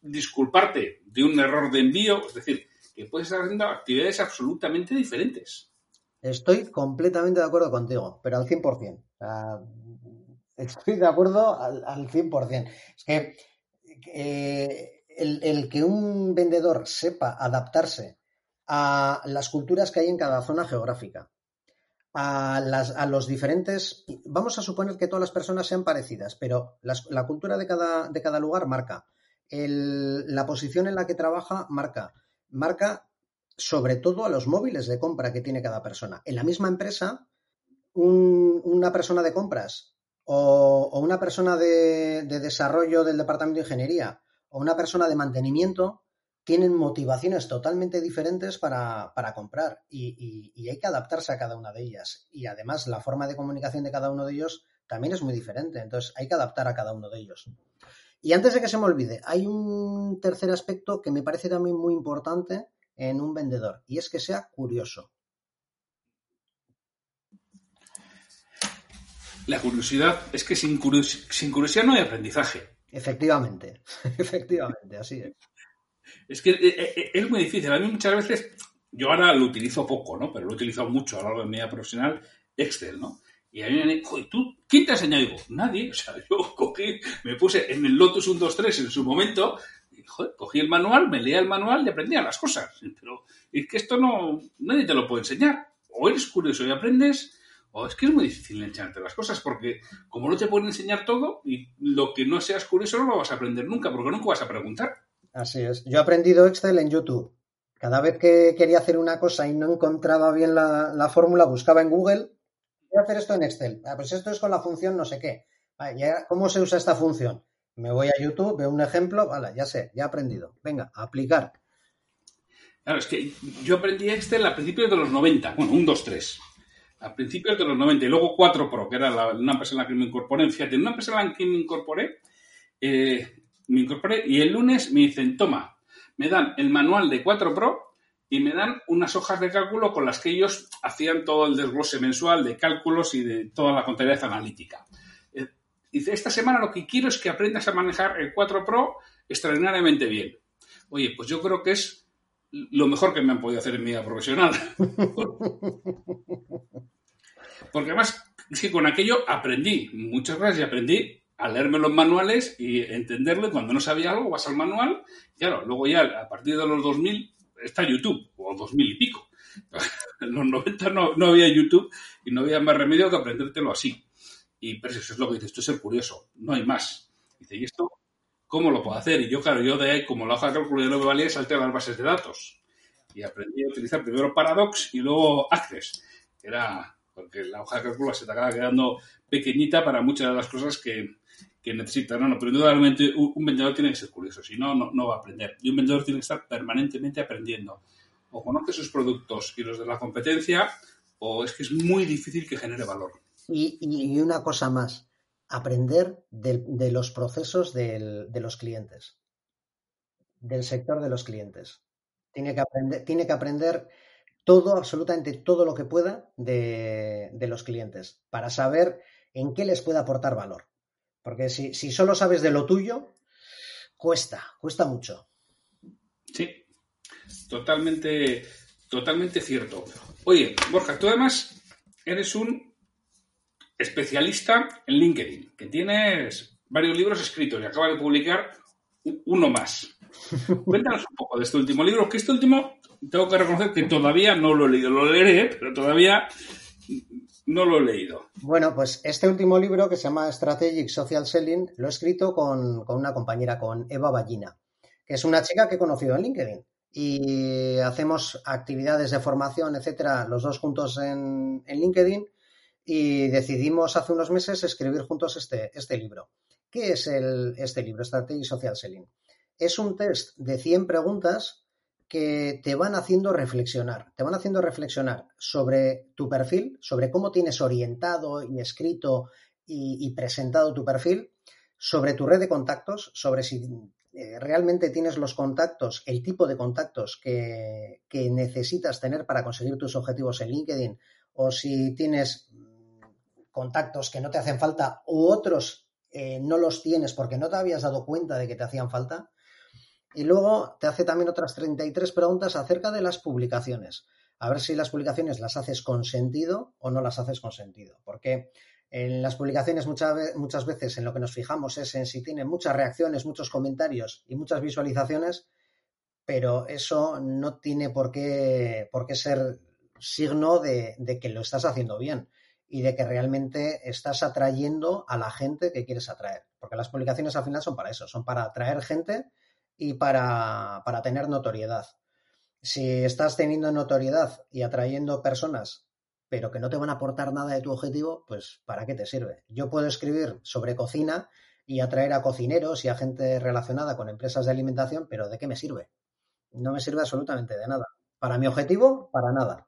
[0.00, 5.67] disculparte de un error de envío, es decir, que puedes estar haciendo actividades absolutamente diferentes.
[6.20, 9.02] Estoy completamente de acuerdo contigo, pero al 100%.
[10.56, 12.68] estoy de acuerdo al, al 100%.
[12.96, 13.36] Es que
[14.12, 18.18] eh, el, que un vendedor sepa adaptarse
[18.66, 21.30] a las culturas que hay en cada zona geográfica,
[22.14, 27.56] a, los diferentes, vamos a suponer que todas las personas sean parecidas, pero la cultura
[27.56, 29.06] de cada, de cada lugar marca,
[29.50, 32.12] la posición en la que trabaja marca,
[32.48, 33.07] marca
[33.58, 36.22] sobre todo a los móviles de compra que tiene cada persona.
[36.24, 37.28] En la misma empresa,
[37.92, 44.58] una persona de compras o, una persona de, de desarrollo del departamento de ingeniería o
[44.60, 46.04] una persona de mantenimiento
[46.48, 52.26] tienen motivaciones totalmente diferentes para, comprar y, hay que adaptarse a cada una de ellas.
[52.30, 55.78] Y además la forma de comunicación de cada uno de ellos también es muy diferente,
[55.78, 57.50] entonces hay que adaptar a cada uno de ellos.
[58.22, 61.76] Y antes de que se me olvide, hay un tercer aspecto que me parece también
[61.76, 62.68] muy importante
[62.98, 65.12] en un vendedor y es que sea curioso.
[69.46, 70.78] La curiosidad es que sin,
[71.30, 72.76] sin curiosidad no hay aprendizaje.
[72.90, 73.82] Efectivamente,
[74.18, 75.32] efectivamente, así es.
[76.26, 77.72] Es que eh, eh, es muy difícil.
[77.72, 78.56] A mí muchas veces,
[78.90, 80.32] yo ahora lo utilizo poco, ¿no?
[80.32, 82.20] Pero lo he utilizado mucho a lo largo de mi vida profesional,
[82.56, 83.20] Excel, ¿no?
[83.50, 85.22] Y a mí me dijo, ¿tú quién te ha enseñado?
[85.24, 85.90] Digo, nadie.
[85.90, 89.58] O sea, yo cogí, me puse en el Lotus 1, 2, 3 en su momento,
[90.36, 92.70] cogí el manual, me leía el manual y aprendía las cosas.
[92.80, 95.68] Pero es que esto no, nadie te lo puede enseñar.
[95.90, 97.38] O eres curioso y aprendes,
[97.72, 101.04] o es que es muy difícil enseñarte las cosas, porque como no te pueden enseñar
[101.04, 104.26] todo, y lo que no seas curioso no lo vas a aprender nunca, porque nunca
[104.26, 104.96] vas a preguntar.
[105.32, 105.84] Así es.
[105.84, 107.32] Yo he aprendido Excel en YouTube.
[107.74, 111.80] Cada vez que quería hacer una cosa y no encontraba bien la, la fórmula, buscaba
[111.80, 112.30] en Google
[112.90, 113.82] voy a hacer esto en Excel.
[113.84, 115.46] Ah, pues esto es con la función no sé qué.
[116.28, 117.44] ¿Cómo se usa esta función?
[117.78, 120.54] Me voy a YouTube, veo un ejemplo, vale, ya sé, ya he aprendido.
[120.64, 121.52] Venga, aplicar.
[122.82, 126.40] Claro, es que yo aprendí Excel a principios de los 90, bueno, un 2, 3.
[127.00, 129.78] A principios de los 90 y luego 4 Pro, que era la, una empresa en
[129.78, 130.50] la que me incorporé.
[130.50, 132.18] Fíjate, una empresa en la que me incorporé,
[132.80, 135.76] eh, me incorporé y el lunes me dicen, toma,
[136.16, 137.94] me dan el manual de 4 Pro
[138.28, 142.00] y me dan unas hojas de cálculo con las que ellos hacían todo el desglose
[142.00, 144.84] mensual de cálculos y de toda la contabilidad analítica.
[145.90, 148.96] Dice, esta semana lo que quiero es que aprendas a manejar el 4 Pro
[149.28, 150.36] extraordinariamente bien.
[150.90, 152.08] Oye, pues yo creo que es
[152.50, 154.52] lo mejor que me han podido hacer en mi vida profesional.
[157.72, 162.56] Porque además, es que con aquello aprendí muchas cosas y aprendí a leerme los manuales
[162.58, 163.48] y entenderlo.
[163.48, 165.02] Y cuando no sabía algo, vas al manual.
[165.36, 169.28] Claro, luego ya a partir de los 2000 está YouTube, o dos mil y pico.
[170.20, 171.88] En los 90 no, no, había YouTube
[172.24, 174.04] y no había más remedio que aprendértelo así.
[174.60, 177.12] Y pero eso es lo que dices, esto es ser curioso, no hay más.
[177.38, 177.90] Dice, ¿y esto
[178.46, 179.20] cómo lo puedo hacer?
[179.20, 181.28] Y yo, claro, yo de ahí, como la hoja de cálculo ya no me valía,
[181.28, 182.60] salté a las bases de datos.
[183.14, 186.02] Y aprendí a utilizar primero Paradox y luego Access.
[186.42, 190.46] Era porque la hoja de cálculo se te acaba quedando pequeñita para muchas de las
[190.46, 191.16] cosas que,
[191.60, 192.16] que necesita.
[192.16, 195.18] No, no, pero indudablemente un vendedor tiene que ser curioso, si no, no, va a
[195.18, 195.56] aprender.
[195.62, 197.82] Y un vendedor tiene que estar permanentemente aprendiendo.
[198.30, 200.70] O conoce sus productos y los de la competencia,
[201.18, 203.12] o es que es muy difícil que genere valor.
[203.48, 205.08] Y, y una cosa más,
[205.48, 209.18] aprender de, de los procesos del, de los clientes,
[210.40, 211.80] del sector de los clientes.
[212.32, 213.88] Tiene que aprender, tiene que aprender
[214.44, 219.00] todo, absolutamente todo lo que pueda de, de los clientes para saber
[219.32, 220.68] en qué les puede aportar valor.
[221.22, 223.14] Porque si, si solo sabes de lo tuyo,
[223.96, 225.28] cuesta, cuesta mucho.
[226.26, 226.66] Sí,
[227.48, 228.44] totalmente,
[228.88, 229.84] totalmente cierto.
[230.24, 231.62] Oye, Borja, tú además
[232.04, 232.67] eres un
[233.78, 238.50] especialista en LinkedIn, que tienes varios libros escritos y acaba de publicar
[239.26, 239.98] uno más.
[240.64, 242.78] Cuéntanos un poco de este último libro, que este último
[243.10, 246.28] tengo que reconocer que todavía no lo he leído, lo leeré, pero todavía
[247.46, 248.26] no lo he leído.
[248.42, 252.84] Bueno, pues este último libro que se llama Strategic Social Selling lo he escrito con,
[252.88, 254.56] una compañera, con Eva Ballina,
[255.06, 256.64] que es una chica que he conocido en LinkedIn.
[256.90, 262.26] Y hacemos actividades de formación, etcétera, los dos juntos en, LinkedIn.
[262.90, 266.30] Y decidimos hace unos meses escribir juntos este, este libro.
[266.70, 269.06] ¿Qué es el, este libro, Strategic Social Selling?
[269.58, 271.66] Es un test de 100 preguntas
[272.08, 277.60] que te van haciendo reflexionar, te van haciendo reflexionar sobre tu perfil, sobre cómo tienes
[277.60, 279.32] orientado y escrito
[279.66, 281.30] y, presentado tu perfil,
[281.76, 283.62] sobre tu red de contactos, sobre si
[284.14, 289.94] eh, realmente tienes los contactos, el tipo de contactos que, necesitas tener para conseguir tus
[289.94, 290.98] objetivos en LinkedIn,
[291.40, 292.47] o si tienes
[293.58, 297.56] contactos que no te hacen falta u otros eh, no los tienes porque no te
[297.56, 299.32] habías dado cuenta de que te hacían falta.
[300.14, 304.06] Y luego te hace también otras 33 preguntas acerca de las publicaciones.
[304.38, 307.98] A ver si las publicaciones las haces con sentido o no las haces con sentido.
[308.04, 308.52] Porque
[308.90, 312.46] en las publicaciones muchas, muchas veces en lo que nos fijamos es en si tienen
[312.46, 315.48] muchas reacciones, muchos comentarios y muchas visualizaciones,
[316.24, 319.58] pero eso no tiene por qué, por qué ser
[319.98, 322.28] signo de que lo estás haciendo bien
[322.68, 326.44] y de que realmente estás atrayendo a la gente que quieres atraer.
[326.58, 329.30] Porque las publicaciones al final son para eso, son para atraer gente
[329.76, 331.86] y para, tener notoriedad.
[332.60, 335.86] Si estás teniendo notoriedad y atrayendo personas
[336.30, 339.06] pero que no te van a aportar nada de tu objetivo, pues ¿para qué te
[339.06, 339.44] sirve?
[339.48, 341.30] Yo puedo escribir sobre cocina
[341.64, 345.46] y atraer a cocineros y a gente relacionada con empresas de alimentación, pero ¿de qué
[345.46, 345.88] me sirve?
[346.52, 347.86] No me sirve absolutamente de nada.
[348.18, 349.67] Para mi objetivo, para nada.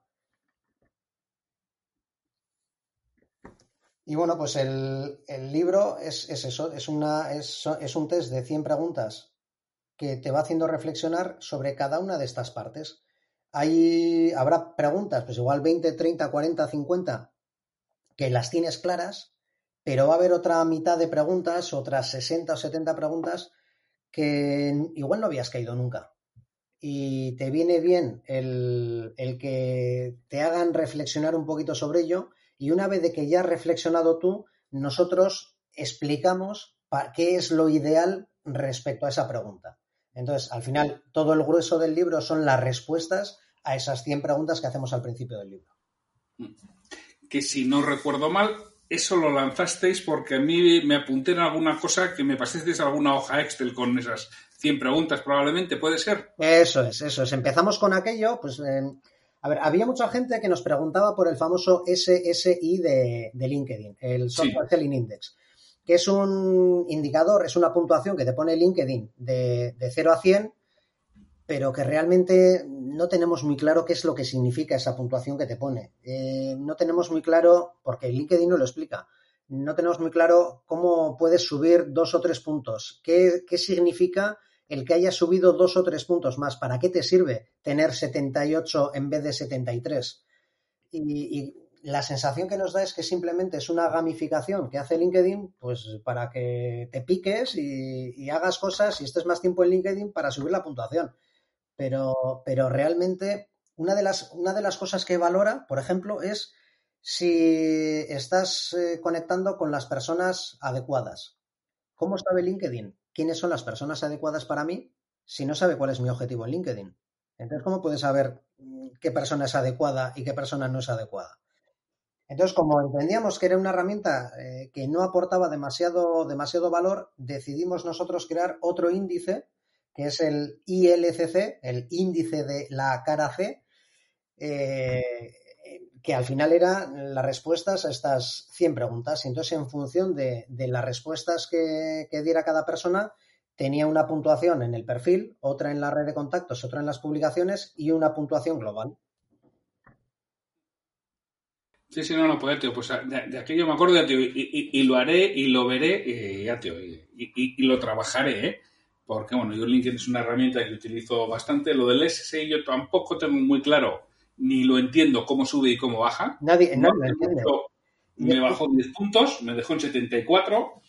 [4.04, 5.18] Y bueno, pues el,
[5.52, 9.32] libro es, eso, es, una, es, es un test de 100 preguntas
[9.96, 13.02] que te va haciendo reflexionar sobre cada una de estas partes.
[13.52, 17.32] Hay, habrá preguntas, pues igual 20, 30, 40, 50,
[18.16, 19.34] que las tienes claras,
[19.84, 23.52] pero va a haber otra mitad de preguntas, otras 60 o 70 preguntas
[24.10, 26.14] que igual no habías caído nunca.
[26.80, 32.30] Y te viene bien el, el que te hagan reflexionar un poquito sobre ello
[32.60, 36.76] y una vez de que ya has reflexionado tú, nosotros explicamos
[37.16, 39.78] qué es lo ideal respecto a esa pregunta.
[40.12, 44.60] Entonces, al final, todo el grueso del libro son las respuestas a esas 100 preguntas
[44.60, 45.74] que hacemos al principio del libro.
[47.30, 48.54] Que si no recuerdo mal,
[48.90, 53.14] eso lo lanzasteis porque a mí me apunté en alguna cosa que me pasasteis alguna
[53.14, 56.34] hoja Excel con esas 100 preguntas, probablemente, ¿puede ser?
[56.36, 57.32] Eso es, eso es.
[57.32, 58.82] Empezamos con aquello, pues eh,
[59.42, 64.30] a ver, había mucha gente que nos preguntaba por el famoso SSI de, LinkedIn, el
[64.30, 65.36] Social Selling Index,
[65.84, 70.52] que es un indicador, es una puntuación que te pone LinkedIn de, 0 a 100,
[71.46, 75.46] pero que realmente no tenemos muy claro qué es lo que significa esa puntuación que
[75.46, 75.94] te pone.
[76.02, 79.08] Eh, no tenemos muy claro, porque LinkedIn no lo explica,
[79.48, 84.38] no tenemos muy claro cómo puedes subir dos o tres puntos, qué, qué significa
[84.70, 88.92] el que haya subido dos o tres puntos más, ¿para qué te sirve tener 78
[88.94, 90.24] en vez de 73?
[90.92, 94.98] Y, y la sensación que nos da es que simplemente es una gamificación que hace
[94.98, 100.12] LinkedIn, pues para que te piques y, hagas cosas y estés más tiempo en LinkedIn
[100.12, 101.14] para subir la puntuación.
[101.76, 106.52] Pero, pero realmente una de, las, una de las cosas que valora, por ejemplo, es
[107.00, 111.38] si estás eh, conectando con las personas adecuadas.
[111.94, 112.99] ¿Cómo sabe LinkedIn?
[113.14, 114.92] Quiénes son las personas adecuadas para mí
[115.24, 116.96] si no sabe cuál es mi objetivo en LinkedIn.
[117.38, 121.38] Entonces, ¿cómo puede saber mm, qué persona es adecuada y qué persona no es adecuada?
[122.28, 127.84] Entonces, como entendíamos que era una herramienta eh, que no aportaba demasiado, demasiado valor, decidimos
[127.84, 129.48] nosotros crear otro índice,
[129.94, 133.64] que es el ILCC, el índice de la cara C,
[134.36, 135.34] eh,
[136.02, 139.24] que al final eran las respuestas a estas 100 preguntas.
[139.24, 143.12] Y entonces, en función de, las respuestas que, diera cada persona,
[143.56, 146.98] tenía una puntuación en el perfil, otra en la red de contactos, otra en las
[146.98, 148.96] publicaciones y una puntuación global.
[151.90, 155.24] Sí, sí, no, no, pues, tío, pues de, aquello me acuerdo, tío, y, lo haré
[155.24, 158.60] y lo veré, y, ya, tío, y, lo trabajaré, ¿eh?
[159.04, 161.74] Porque, bueno, yo LinkedIn es una herramienta que utilizo bastante.
[161.74, 164.09] Lo del SSI yo tampoco tengo muy claro
[164.40, 166.38] ni lo entiendo cómo sube y cómo baja.
[166.40, 167.42] Nadie, no, lo entiende.
[168.16, 170.82] Me bajó 10 puntos, me dejó en 74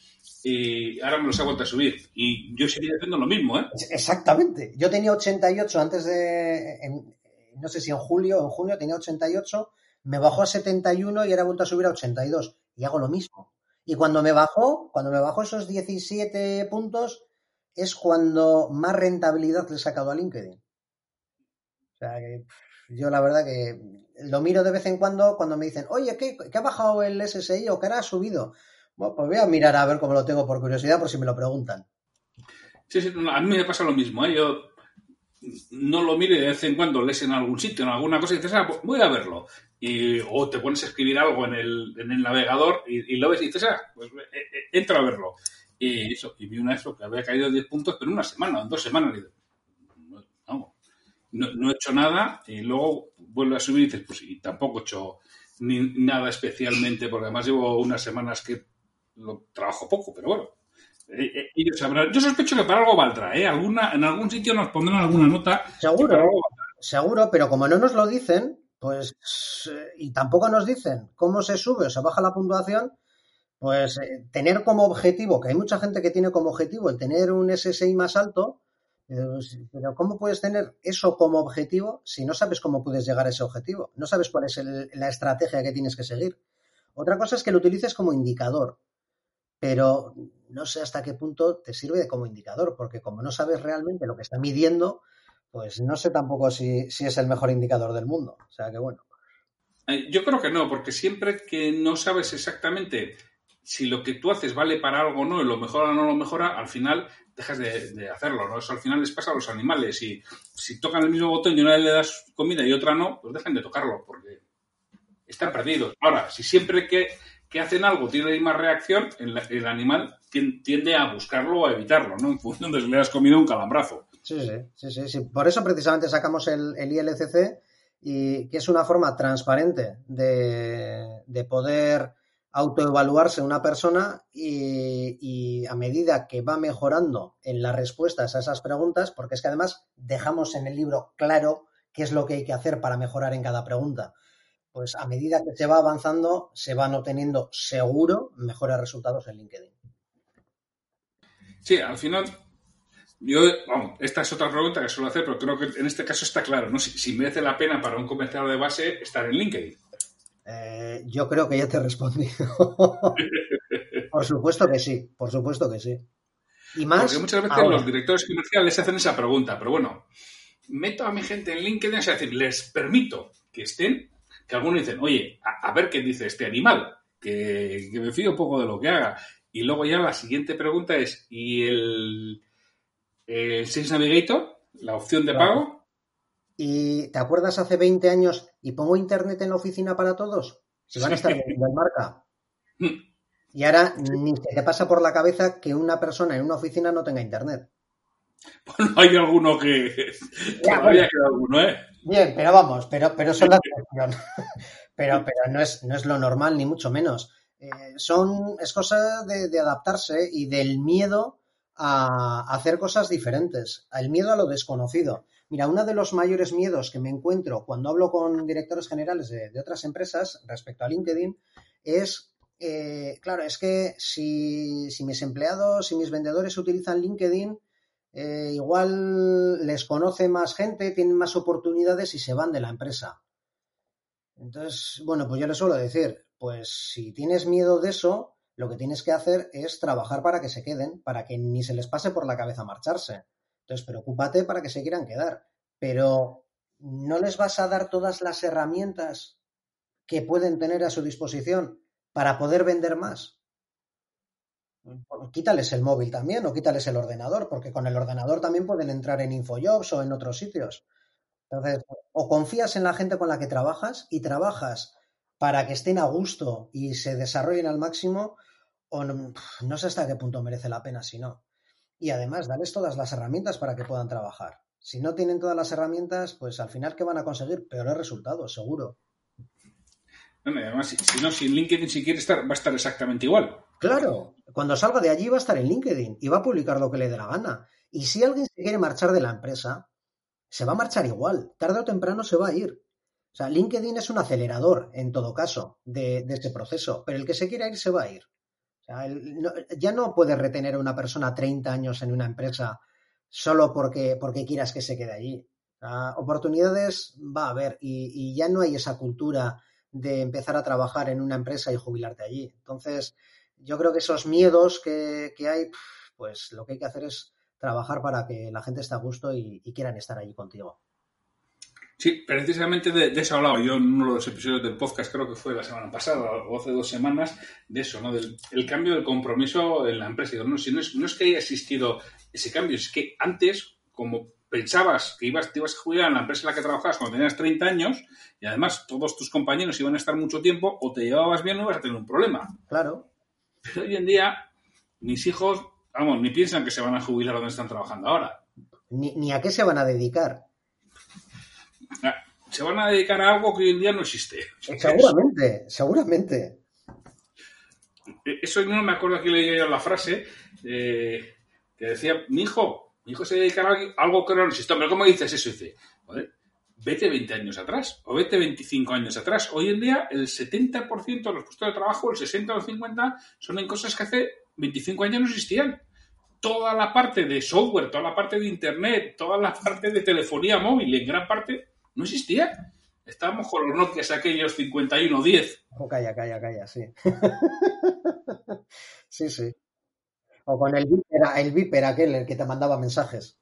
[0.44, 1.96] y ahora me los ha vuelto a subir.
[2.14, 3.66] Y yo seguía haciendo lo mismo, ¿eh?
[3.90, 4.74] Exactamente.
[4.76, 6.78] Yo tenía 88 antes de,
[7.56, 9.70] no sé si en julio o en junio tenía 88,
[10.04, 12.58] me bajó a 71 y ahora he vuelto a subir a 82.
[12.76, 13.54] Y hago lo mismo.
[13.86, 17.24] Y cuando me bajó, cuando me bajó esos 17 puntos,
[17.76, 20.54] es cuando más rentabilidad le he sacado a LinkedIn.
[20.54, 22.46] O sea que
[22.92, 23.80] yo la verdad que
[24.24, 27.70] lo miro de vez en cuando cuando me dicen, oye, ¿qué, ha bajado el SSI
[27.70, 28.54] o qué ha subido?
[28.96, 31.26] Bueno, pues voy a mirar a ver cómo lo tengo por curiosidad, por si me
[31.26, 31.86] lo preguntan.
[32.88, 34.26] Sí, sí, a mí me pasa lo mismo.
[34.26, 34.36] ¿eh?
[34.36, 34.72] Yo
[35.72, 38.38] no lo miro de vez en cuando lees en algún sitio, en alguna cosa, y
[38.38, 39.48] dices, ah, pues voy a verlo.
[39.80, 43.42] Y, o te pones a escribir algo en el, en el navegador y, lo ves
[43.42, 45.36] y dices, ah, pues eh, eh, entra a verlo.
[45.80, 48.62] Y eso, y vi una eso que había caído 10 puntos, pero en una semana,
[48.62, 49.18] en dos semanas.
[49.18, 49.22] Y
[51.32, 54.82] no, he hecho nada y luego vuelve a subir y dices, pues y tampoco he
[54.82, 55.20] hecho
[55.60, 58.66] ni, nada especialmente, porque además llevo unas semanas que
[59.16, 60.50] lo trabajo poco, pero bueno.
[61.08, 62.12] Eh, eh, ellos sabrán.
[62.12, 63.46] Yo sospecho que para algo valdrá, ¿eh?
[63.46, 65.64] Alguna, en algún sitio nos pondrán alguna nota.
[65.80, 66.30] Seguro,
[66.80, 69.16] seguro, pero como no nos lo dicen, pues,
[69.98, 72.94] y tampoco nos dicen cómo se sube o se baja la puntuación,
[73.60, 77.32] pues eh, tener como objetivo, que hay mucha gente que tiene como objetivo el tener
[77.32, 78.60] un SSI más alto,
[79.72, 83.44] pero ¿cómo puedes tener eso como objetivo si no sabes cómo puedes llegar a ese
[83.44, 83.92] objetivo?
[83.96, 84.58] No sabes cuál es
[84.94, 86.40] la estrategia que tienes que seguir.
[86.94, 88.80] Otra cosa es que lo utilices como indicador,
[89.60, 90.16] pero
[90.50, 94.16] no sé hasta qué punto te sirve como indicador, porque como no sabes realmente lo
[94.16, 95.02] que está midiendo,
[95.52, 98.38] pues no sé tampoco si, si es el mejor indicador del mundo.
[98.48, 99.04] O sea que bueno.
[99.88, 103.18] Eh, yo creo que no, porque siempre que no sabes exactamente
[103.64, 106.06] si lo que tú haces vale para algo o no, y lo mejora o no
[106.06, 107.08] lo mejora, al final
[107.42, 108.60] dejas de, hacerlo, ¿no?
[108.60, 110.02] Eso al final les pasa a los animales.
[110.04, 110.22] Y
[110.54, 113.34] si tocan el mismo botón y una vez le das comida y otra no, pues
[113.34, 114.42] dejan de tocarlo, porque
[115.26, 115.96] están perdidos.
[116.00, 117.08] Ahora, si siempre que,
[117.60, 122.30] hacen algo tiene la misma reacción, el, animal tiende a buscarlo o a evitarlo, ¿no?
[122.30, 124.08] En función de si le has comido un calambrazo.
[124.22, 124.40] Sí,
[124.76, 125.20] sí, sí, sí.
[125.22, 127.60] Por eso precisamente sacamos el, el ILCC
[128.02, 132.14] y que es una forma transparente de, de poder
[132.54, 139.12] autoevaluarse una persona y, a medida que va mejorando en las respuestas a esas preguntas,
[139.12, 142.54] porque es que además dejamos en el libro claro qué es lo que hay que
[142.54, 144.14] hacer para mejorar en cada pregunta.
[144.74, 149.74] pues a medida que se va avanzando, se van obteniendo seguro mejores resultados en LinkedIn.
[151.62, 152.26] Sí, al final,
[153.20, 156.26] yo, vamos, esta es otra pregunta que suelo hacer, pero creo que en este caso
[156.26, 156.80] está claro, ¿no?
[156.80, 159.78] Si, merece la pena para un comercial de base estar en LinkedIn.
[160.46, 162.32] Eh, yo creo que ya te he respondido.
[164.12, 165.98] por supuesto que sí, por supuesto que sí.
[166.76, 167.02] Y más.
[167.04, 170.06] Porque muchas veces los directores comerciales hacen esa pregunta, pero bueno,
[170.70, 174.10] meto a mi gente en LinkedIn, es decir, les permito que estén,
[174.48, 178.60] que algunos dicen, oye, a, ver qué dice este animal, que, me fío un poco
[178.60, 179.18] de lo que haga.
[179.52, 182.42] Y luego ya la siguiente pregunta es, ¿y el,
[183.28, 185.81] el Sales Navigator, la opción de pago?
[186.64, 190.62] ¿Y te acuerdas hace 20 años y pongo internet en la oficina para todos?
[190.86, 192.24] Se van a estar vendiendo el marca.
[192.78, 193.02] Hmm.
[193.52, 196.92] Y ahora ni se te pasa por la cabeza que una persona en una oficina
[196.92, 197.68] no tenga internet.
[198.78, 200.12] Bueno, hay alguno que.
[200.62, 201.78] Todavía queda alguno, ¿eh?
[202.04, 204.22] Bien, pero vamos, pero, pero son la excepción.
[204.96, 207.34] pero, pero no es, no es lo normal, ni mucho menos.
[207.58, 211.40] Eh, son, es cosa de, adaptarse y del miedo
[211.76, 215.26] a hacer cosas diferentes, el miedo a lo desconocido.
[215.52, 219.52] Mira, uno de los mayores miedos que me encuentro cuando hablo con directores generales de,
[219.60, 221.38] otras empresas respecto a LinkedIn
[221.84, 227.60] es, eh, claro, es que si, mis empleados, si mis vendedores utilizan LinkedIn,
[228.14, 233.22] eh, igual les conoce más gente, tienen más oportunidades y se van de la empresa.
[234.38, 238.78] Entonces, bueno, pues yo les suelo decir, pues si tienes miedo de eso, lo que
[238.78, 242.12] tienes que hacer es trabajar para que se queden, para que ni se les pase
[242.12, 243.26] por la cabeza marcharse.
[243.62, 245.48] Entonces, preocúpate para que se quieran quedar,
[245.80, 246.46] pero
[246.80, 249.40] no les vas a dar todas las herramientas
[250.06, 251.82] que pueden tener a su disposición
[252.14, 253.40] para poder vender más.
[255.32, 259.22] Quítales el móvil también o quítales el ordenador, porque con el ordenador también pueden entrar
[259.22, 260.86] en Infojobs o en otros sitios.
[261.50, 264.96] Entonces, o confías en la gente con la que trabajas y trabajas
[265.38, 268.38] para que estén a gusto y se desarrollen al máximo,
[268.90, 271.44] o no, sé hasta qué punto merece la pena si no.
[272.02, 274.60] Y además, dales todas las herramientas para que puedan trabajar.
[274.80, 277.68] Si no tienen todas las herramientas, pues al final, ¿qué van a conseguir?
[277.68, 278.98] Peores resultados, seguro.
[280.44, 283.56] además, si, no, si LinkedIn si quiere estar, va a estar exactamente igual.
[283.80, 286.90] Claro, cuando salga de allí va a estar en LinkedIn y va a publicar lo
[286.90, 287.68] que le dé la gana.
[287.92, 289.88] Y si alguien se quiere marchar de la empresa,
[290.50, 291.54] se va a marchar igual.
[291.60, 292.72] Tarde o temprano se va a ir.
[293.32, 297.04] O sea, LinkedIn es un acelerador, en todo caso, de, de este proceso.
[297.06, 298.24] Pero el que se quiera ir, se va a ir.
[298.92, 299.08] Sea,
[299.78, 302.80] ya no puedes retener a una persona 30 años en una empresa
[303.30, 305.48] solo porque, porque quieras que se quede allí.
[306.18, 311.10] oportunidades va a haber y, y ya no hay esa cultura de empezar a trabajar
[311.10, 312.54] en una empresa y jubilarte allí.
[312.58, 313.16] Entonces,
[313.58, 315.70] yo creo que esos miedos que, hay,
[316.16, 319.34] pues lo que hay que hacer es trabajar para que la gente esté a gusto
[319.34, 320.80] y, quieran estar allí contigo.
[322.02, 325.28] Sí, precisamente de, eso he hablado yo en uno de los episodios del podcast, creo
[325.28, 327.38] que fue la semana pasada o hace dos semanas,
[327.68, 328.12] de eso, ¿no?
[328.12, 330.44] Del el cambio del compromiso en la empresa.
[330.44, 332.00] no, si no, es, no es que haya existido
[332.34, 336.20] ese cambio, es que antes, como pensabas que ibas, te ibas a jubilar en la
[336.22, 338.04] empresa en la que trabajabas cuando tenías 30 años
[338.40, 341.62] y además todos tus compañeros iban a estar mucho tiempo, o te llevabas bien o
[341.62, 342.48] ibas a tener un problema.
[342.68, 343.12] Claro.
[343.62, 344.50] Pero hoy en día,
[345.02, 348.44] mis hijos, vamos, ni piensan que se van a jubilar donde están trabajando ahora.
[348.90, 350.48] Ni, a qué se van a dedicar.
[352.52, 354.40] Se van a dedicar a algo que hoy en día no existe.
[354.60, 356.60] Seguramente, seguramente.
[358.26, 360.26] Eh, eso no me acuerdo que leí yo la frase
[360.66, 361.36] eh,
[361.78, 364.76] que decía, mi hijo, mi hijo se dedicará a algo que no existe.
[364.76, 365.50] Pero ¿cómo dices eso?
[365.50, 365.76] dice,
[366.06, 366.34] joder,
[366.84, 369.50] vete 20 años atrás o vete 25 años atrás.
[369.54, 373.18] Hoy en día el 70% de los puestos de trabajo, el 60 o el 50,
[373.40, 375.82] son en cosas que hace 25 años no existían.
[376.40, 380.58] Toda la parte de software, toda la parte de Internet, toda la parte de telefonía
[380.58, 382.74] móvil, en gran parte, no existía.
[383.06, 385.66] Estábamos con los Nokia aquellos 5110.
[385.72, 386.86] Oh, calla, calla, calla, sí.
[389.10, 389.56] sí, sí.
[390.46, 393.38] O con el Viper, el Viper aquel, el que te mandaba mensajes.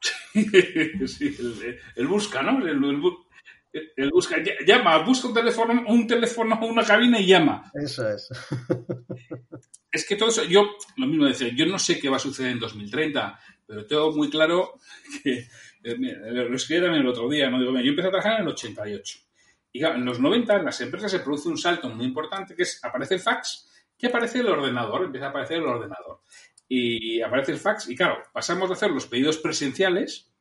[0.32, 1.36] sí,
[1.96, 2.66] el, busca, ¿no?
[2.66, 4.36] El, busca,
[4.66, 7.70] llama, busca un teléfono, un teléfono, una cabina y llama.
[7.74, 8.28] Eso es.
[9.92, 12.52] es que todo eso, yo lo mismo decía, yo no sé qué va a suceder
[12.52, 14.78] en 2030, pero tengo muy claro
[15.22, 15.46] que,
[15.82, 15.96] eh,
[16.48, 17.58] lo escribí también el otro día, ¿no?
[17.58, 19.18] Digo, yo empecé a trabajar en el 88.
[19.72, 22.84] Y en los 90 en las empresas se produce un salto muy importante que es,
[22.84, 23.68] aparece el fax
[23.98, 26.20] y aparece el ordenador, empieza a aparecer el ordenador
[26.68, 27.88] y aparece el fax.
[27.88, 30.32] Y claro, pasamos de hacer los pedidos presenciales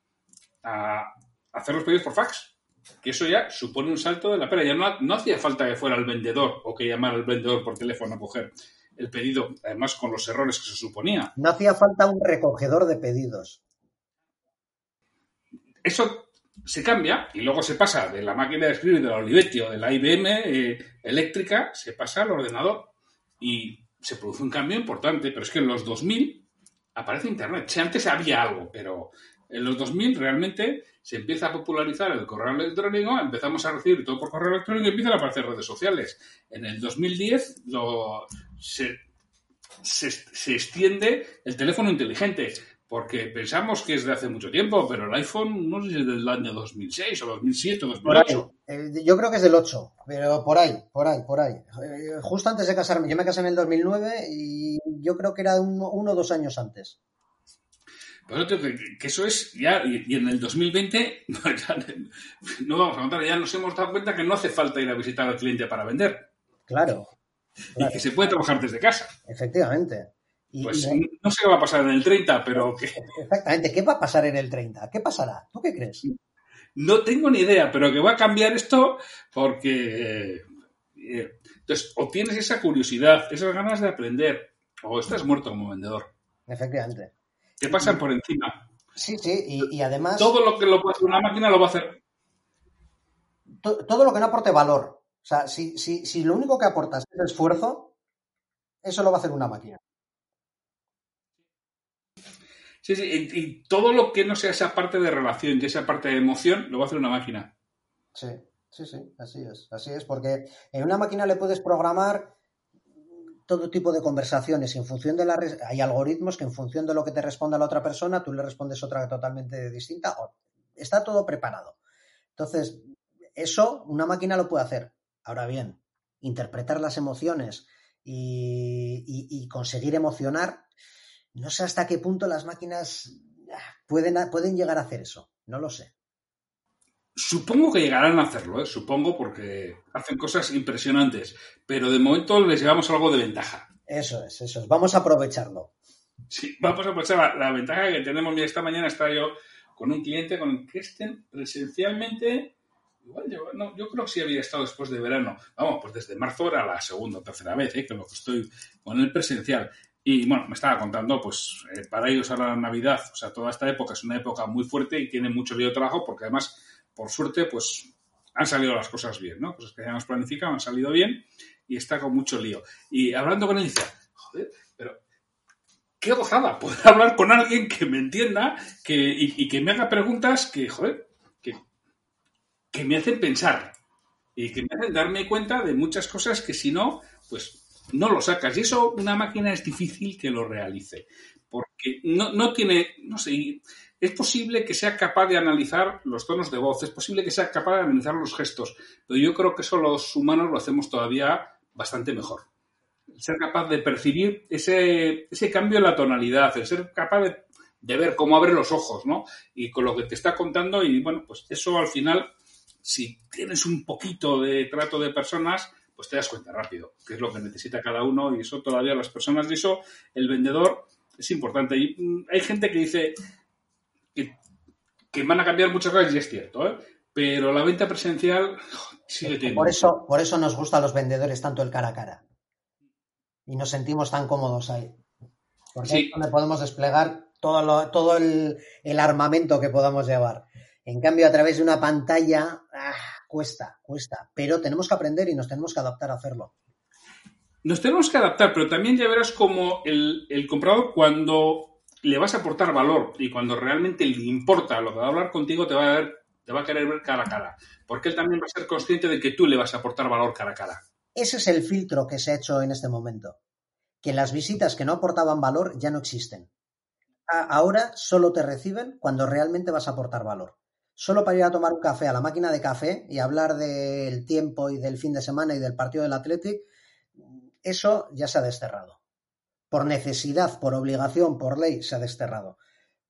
[0.63, 1.13] a
[1.51, 2.55] hacer los pedidos por fax.
[3.01, 4.63] Que eso ya supone un salto de la pera.
[4.63, 8.15] Ya no, hacía falta que fuera el vendedor o que llamara al vendedor por teléfono
[8.15, 8.51] a coger
[8.97, 11.33] el pedido, además con los errores que se suponía.
[11.35, 13.61] No hacía falta un recogedor de pedidos.
[15.83, 16.29] Eso
[16.65, 19.71] se cambia y luego se pasa de la máquina de escribir de la Olivetti o
[19.71, 22.89] de la IBM eh, eléctrica, se pasa al ordenador
[23.39, 26.45] y se produce un cambio importante, pero es que en los 2000
[26.95, 27.71] aparece Internet.
[27.77, 29.11] Antes había algo, pero
[29.49, 34.19] en los 2000 realmente se empieza a popularizar el correo electrónico, empezamos a recibir todo
[34.19, 36.19] por correo electrónico y empiezan a aparecer redes sociales.
[36.49, 38.27] En el 2010 lo,
[38.59, 38.99] se,
[39.81, 42.53] se, extiende el teléfono inteligente,
[42.91, 46.05] porque pensamos que es de hace mucho tiempo, pero el iPhone no sé si es
[46.05, 48.53] del año 2006 o 2007 o 2008.
[48.67, 51.53] Eh, yo creo que es del 8, pero por ahí, por ahí, por ahí.
[51.53, 55.39] Eh, justo antes de casarme, yo me casé en el 2009 y yo creo que
[55.39, 56.99] era uno o dos años antes.
[58.27, 61.27] Pero que, que, eso es ya, y, en el 2020,
[62.67, 64.95] no vamos a contar, ya nos hemos dado cuenta que no hace falta ir a
[64.95, 66.33] visitar al cliente para vender.
[66.65, 67.07] Claro.
[67.77, 69.07] Y que se puede trabajar desde casa.
[69.25, 70.09] Efectivamente.
[70.51, 70.89] Pues
[71.21, 72.75] no sé qué va a pasar en el 30, pero...
[72.75, 72.85] Que...
[72.85, 74.89] Exactamente, ¿qué va a pasar en el 30?
[74.91, 75.47] ¿Qué pasará?
[75.51, 76.03] ¿Tú qué crees?
[76.75, 78.97] No tengo ni idea, pero que va a cambiar esto
[79.33, 80.41] porque...
[80.95, 86.13] Eh, entonces, o tienes esa curiosidad, esas ganas de aprender, o estás muerto como vendedor.
[86.47, 87.13] Efectivamente.
[87.57, 88.69] Te pasan por encima.
[88.95, 90.17] Sí, sí, y, además.
[90.17, 92.03] Todo lo que lo puede hacer una máquina lo va a hacer.
[93.61, 95.01] todo lo que no aporte valor.
[95.21, 97.95] O sea, si, si, si lo único que aportas es esfuerzo,
[98.81, 99.79] eso lo va a hacer una máquina.
[102.81, 106.09] Sí, sí, y, todo lo que no sea esa parte de relación y esa parte
[106.09, 107.55] de emoción, lo va a hacer una máquina.
[108.13, 108.27] Sí,
[108.69, 112.35] sí, sí, así es, así es, porque en una máquina le puedes programar
[113.45, 114.75] todo tipo de conversaciones.
[114.75, 117.65] En función de la hay algoritmos que en función de lo que te responda la
[117.65, 120.15] otra persona, tú le respondes otra totalmente distinta.
[120.73, 121.75] Está todo preparado.
[122.29, 122.79] Entonces,
[123.35, 124.93] eso una máquina lo puede hacer.
[125.23, 125.81] Ahora bien,
[126.21, 127.67] interpretar las emociones
[128.03, 130.65] y, conseguir emocionar,
[131.33, 133.11] no sé hasta qué punto las máquinas
[133.87, 135.29] pueden, pueden llegar a hacer eso.
[135.47, 135.93] No lo sé.
[137.15, 138.65] Supongo que llegarán a hacerlo, ¿eh?
[138.65, 143.67] supongo, porque hacen cosas impresionantes, pero de momento les llevamos algo de ventaja.
[143.85, 144.67] Eso es, eso es.
[144.67, 145.73] Vamos a aprovecharlo.
[146.29, 148.33] Sí, vamos a aprovechar la, ventaja que tenemos.
[148.33, 149.33] Mira, esta mañana estaba yo
[149.75, 152.55] con un cliente con el que estén presencialmente.
[153.03, 155.35] Igual yo, no, yo creo que sí había estado después de verano.
[155.57, 157.85] Vamos, pues desde marzo era la segunda o tercera vez ¿eh?
[157.85, 158.49] que lo que estoy
[158.81, 159.69] con el presencial.
[160.03, 163.51] Y bueno, me estaba contando, pues eh, para ellos ahora la Navidad, o sea, toda
[163.51, 166.59] esta época es una época muy fuerte y tiene mucho lío de trabajo porque además
[166.95, 167.93] por suerte, pues
[168.33, 169.55] han salido las cosas bien, ¿no?
[169.55, 171.25] Cosas que hayamos planificado han salido bien
[171.67, 172.63] y está con mucho lío.
[172.89, 173.83] Y hablando con él, dice,
[174.13, 174.99] joder, pero
[175.99, 180.47] qué gozada poder hablar con alguien que me entienda que, y, que me haga preguntas
[180.47, 181.09] que, joder,
[181.41, 181.53] que,
[182.71, 183.73] que me hacen pensar
[184.35, 187.60] y que me hacen darme cuenta de muchas cosas que si no, pues
[187.93, 188.57] no lo sacas.
[188.57, 191.07] Y eso una máquina es difícil que lo realice,
[191.49, 193.61] porque no, no tiene, no sé,
[194.01, 197.51] es posible que sea capaz de analizar los tonos de voz, es posible que sea
[197.51, 198.75] capaz de analizar los gestos,
[199.07, 202.41] pero yo creo que eso los humanos lo hacemos todavía bastante mejor.
[203.17, 207.37] ser capaz de percibir ese, cambio en la tonalidad, el ser capaz de,
[207.79, 209.25] de, ver cómo abre los ojos, ¿no?
[209.53, 212.31] Y con lo que te está contando, y bueno, pues eso al final,
[212.81, 217.19] si tienes un poquito de trato de personas, pues te das cuenta rápido, qué es
[217.19, 219.81] lo que necesita cada uno, y eso todavía las personas de eso,
[220.13, 220.85] el vendedor
[221.17, 221.77] es importante.
[221.77, 223.13] Y mm, hay gente que dice,
[224.13, 226.77] que, van a cambiar muchas cosas y es cierto, ¿eh?
[227.13, 228.57] pero la venta presencial
[229.07, 229.59] sigue teniendo.
[229.59, 232.25] Por eso, por eso nos gusta a los vendedores tanto el cara a cara.
[233.45, 234.95] Y nos sentimos tan cómodos ahí.
[235.73, 240.45] Porque ahí podemos desplegar todo, todo el, armamento que podamos llevar.
[240.85, 242.93] En cambio, a través de una pantalla, ah,
[243.31, 244.29] cuesta, cuesta.
[244.33, 246.55] Pero tenemos que aprender y nos tenemos que adaptar a hacerlo.
[247.63, 252.33] Nos tenemos que adaptar, pero también ya verás como el, el comprador cuando le vas
[252.33, 255.75] a aportar valor y cuando realmente le importa lo que va a hablar contigo, te
[255.75, 256.13] va a, ver,
[256.43, 257.55] te va a querer ver cara a cara.
[257.87, 260.33] Porque él también va a ser consciente de que tú le vas a aportar valor
[260.33, 260.81] cara a cara.
[261.15, 263.37] Ese es el filtro que se ha hecho en este momento.
[264.01, 266.49] Que las visitas que no aportaban valor ya no existen.
[267.27, 270.57] Ahora solo te reciben cuando realmente vas a aportar valor.
[271.03, 274.23] Solo para ir a tomar un café a la máquina de café y hablar del
[274.23, 276.61] tiempo y del fin de semana y del partido del Athletic,
[277.63, 279.01] eso ya se ha desterrado.
[279.67, 282.59] Por necesidad, por obligación, por ley, se ha desterrado.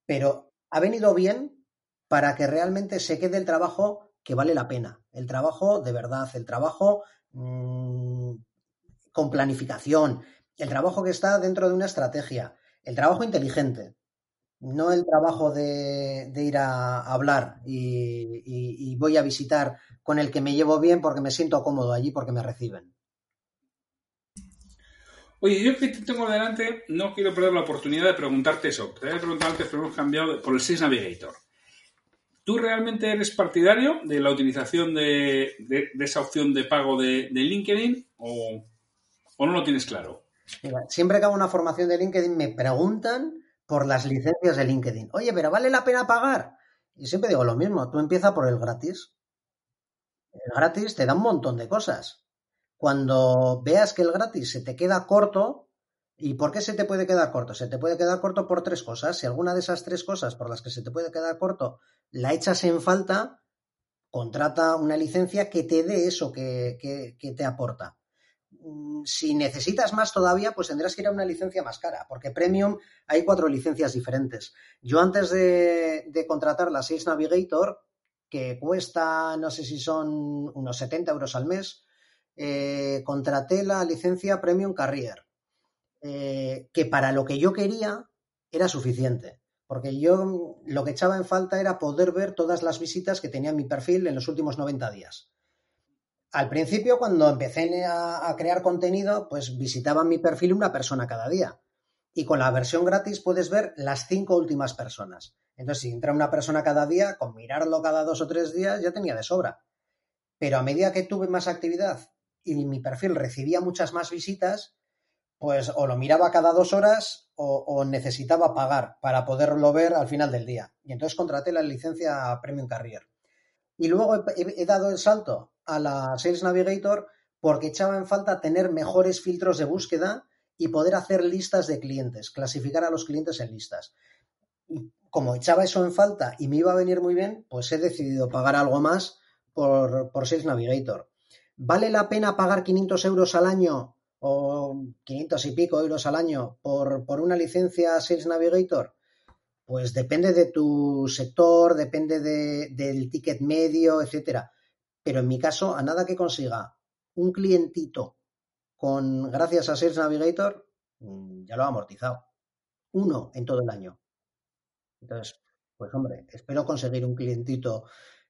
[0.06, 1.62] Pero ha venido bien
[2.08, 6.30] para que realmente se quede el trabajo que vale la pena, el trabajo de verdad,
[6.32, 8.36] el trabajo mm,
[9.12, 10.22] con planificación,
[10.56, 13.96] el trabajo que está dentro de una estrategia, el trabajo inteligente,
[14.62, 20.54] no el trabajo de, ir a hablar y voy a visitar con el que me
[20.54, 22.92] llevo bien porque me siento cómodo allí porque me reciben.
[25.44, 28.90] Oye, yo que te tengo delante, no quiero perder la oportunidad de preguntarte eso.
[28.90, 31.34] Te había preguntado antes, pero hemos cambiado por el Sys Navigator.
[32.44, 35.50] ¿Tú realmente eres partidario de la utilización de,
[35.98, 38.64] esa opción de pago de, LinkedIn o,
[39.40, 40.22] no lo tienes claro?
[40.88, 43.41] siempre que hago una formación de LinkedIn me preguntan
[43.72, 45.08] por las licencias de LinkedIn.
[45.14, 46.58] Oye, pero ¿vale la pena pagar?
[46.94, 49.14] Y siempre digo lo mismo, tú empieza por el gratis.
[50.30, 52.22] El gratis te da un montón de cosas.
[52.76, 55.70] Cuando veas que el gratis se te queda corto,
[56.18, 57.54] ¿y por qué se te puede quedar corto?
[57.54, 59.16] Se te puede quedar corto por tres cosas.
[59.16, 62.34] Si alguna de esas tres cosas por las que se te puede quedar corto la
[62.34, 63.40] echas en falta,
[64.10, 66.76] contrata una licencia que te dé eso que,
[67.18, 67.96] que te aporta.
[68.64, 72.30] Mm, si necesitas más todavía, pues tendrás que ir a una licencia más cara, porque
[72.30, 74.54] Premium hay cuatro licencias diferentes.
[74.80, 77.80] Yo antes de, contratar la Sales Navigator,
[78.28, 80.08] que cuesta, no sé si son
[80.54, 81.84] unos 70 euros al mes,
[82.36, 85.26] eh, contraté la licencia Premium Carrier,
[86.00, 88.08] eh, que para lo que yo quería
[88.50, 93.20] era suficiente, porque yo lo que echaba en falta era poder ver todas las visitas
[93.20, 95.31] que tenía mi perfil en los últimos 90 días.
[96.32, 101.60] Al principio, cuando empecé a, crear contenido, pues visitaba mi perfil una persona cada día.
[102.14, 105.36] Y con la versión gratis puedes ver las cinco últimas personas.
[105.56, 108.92] Entonces, si entra una persona cada día, con mirarlo cada dos o tres días ya
[108.92, 109.62] tenía de sobra.
[110.38, 112.00] Pero a medida que tuve más actividad
[112.42, 114.74] y mi perfil recibía muchas más visitas,
[115.36, 120.08] pues o lo miraba cada dos horas o, o, necesitaba pagar para poderlo ver al
[120.08, 120.74] final del día.
[120.82, 123.11] Y entonces contraté la licencia Premium Carrier.
[123.82, 127.08] Y luego he, dado el salto a la Sales Navigator
[127.40, 130.24] porque echaba en falta tener mejores filtros de búsqueda
[130.56, 133.92] y poder hacer listas de clientes, clasificar a los clientes en listas.
[134.68, 137.78] Y como echaba eso en falta y me iba a venir muy bien, pues he
[137.78, 139.18] decidido pagar algo más
[139.52, 141.08] por, por Sales Navigator.
[141.56, 146.56] ¿Vale la pena pagar 500 euros al año o 500 y pico euros al año
[146.62, 148.94] por, por una licencia Sales Navigator?
[149.72, 154.52] Pues depende de tu sector, depende del ticket medio, etcétera.
[155.02, 156.76] Pero en mi caso, a nada que consiga
[157.14, 158.18] un clientito
[158.76, 160.68] con gracias a Sales Navigator,
[160.98, 162.22] mm, ya lo ha amortizado.
[162.90, 163.98] Uno en todo el año.
[165.00, 165.40] Entonces,
[165.78, 167.84] pues hombre, espero conseguir un clientito,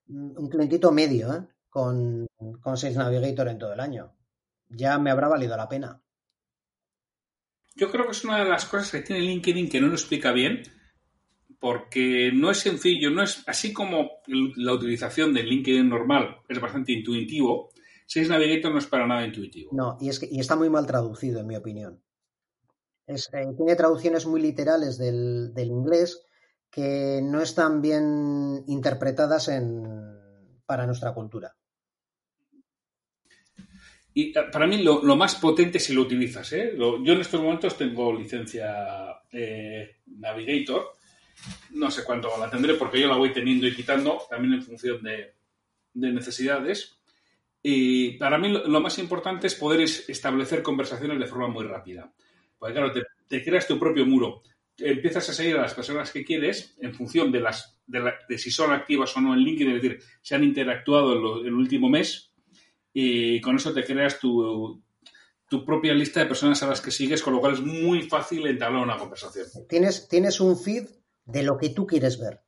[0.06, 1.48] mm, un clientito medio, ¿eh?
[1.68, 2.24] con,
[2.60, 4.14] con Navigator en todo el año.
[4.68, 6.00] Ya me habrá valido la pena.
[7.74, 10.30] Yo creo que es una de las cosas que tiene LinkedIn que no lo explica
[10.30, 10.62] bien,
[11.62, 16.90] porque no es sencillo, no es así como la utilización del LinkedIn normal es bastante
[16.90, 17.70] intuitivo,
[18.04, 19.70] Sales Navigator no es para nada intuitivo.
[19.72, 22.02] No, y, es que, y está muy mal traducido, en mi opinión.
[23.06, 23.14] Eh,
[23.56, 26.26] tiene traducciones muy literales del, inglés
[26.68, 29.84] que no están bien interpretadas en,
[30.66, 31.54] para nuestra cultura.
[34.12, 36.52] Y eh, para mí lo, más potente si lo utilizas.
[36.54, 36.72] ¿eh?
[36.76, 39.22] yo en estos momentos tengo licencia
[40.06, 40.96] Navigator
[41.70, 45.02] no sé cuánto la tendré porque yo la voy teniendo y quitando también en función
[45.02, 45.34] de,
[45.94, 46.98] necesidades.
[47.62, 52.12] Y para mí lo, más importante es poder establecer conversaciones de forma muy rápida.
[52.58, 52.92] Porque claro,
[53.28, 54.42] te, creas tu propio muro.
[54.78, 58.72] Empiezas a seguir a las personas que quieres en función de, las, de, si son
[58.72, 62.32] activas o no en LinkedIn, es decir, si han interactuado en, el último mes.
[62.92, 64.82] Y con eso te creas tu,
[65.48, 68.46] tu propia lista de personas a las que sigues, con lo cual es muy fácil
[68.46, 69.46] entablar una conversación.
[69.68, 70.86] Tienes, tienes un feed
[71.24, 72.42] de lo que tú quieres ver.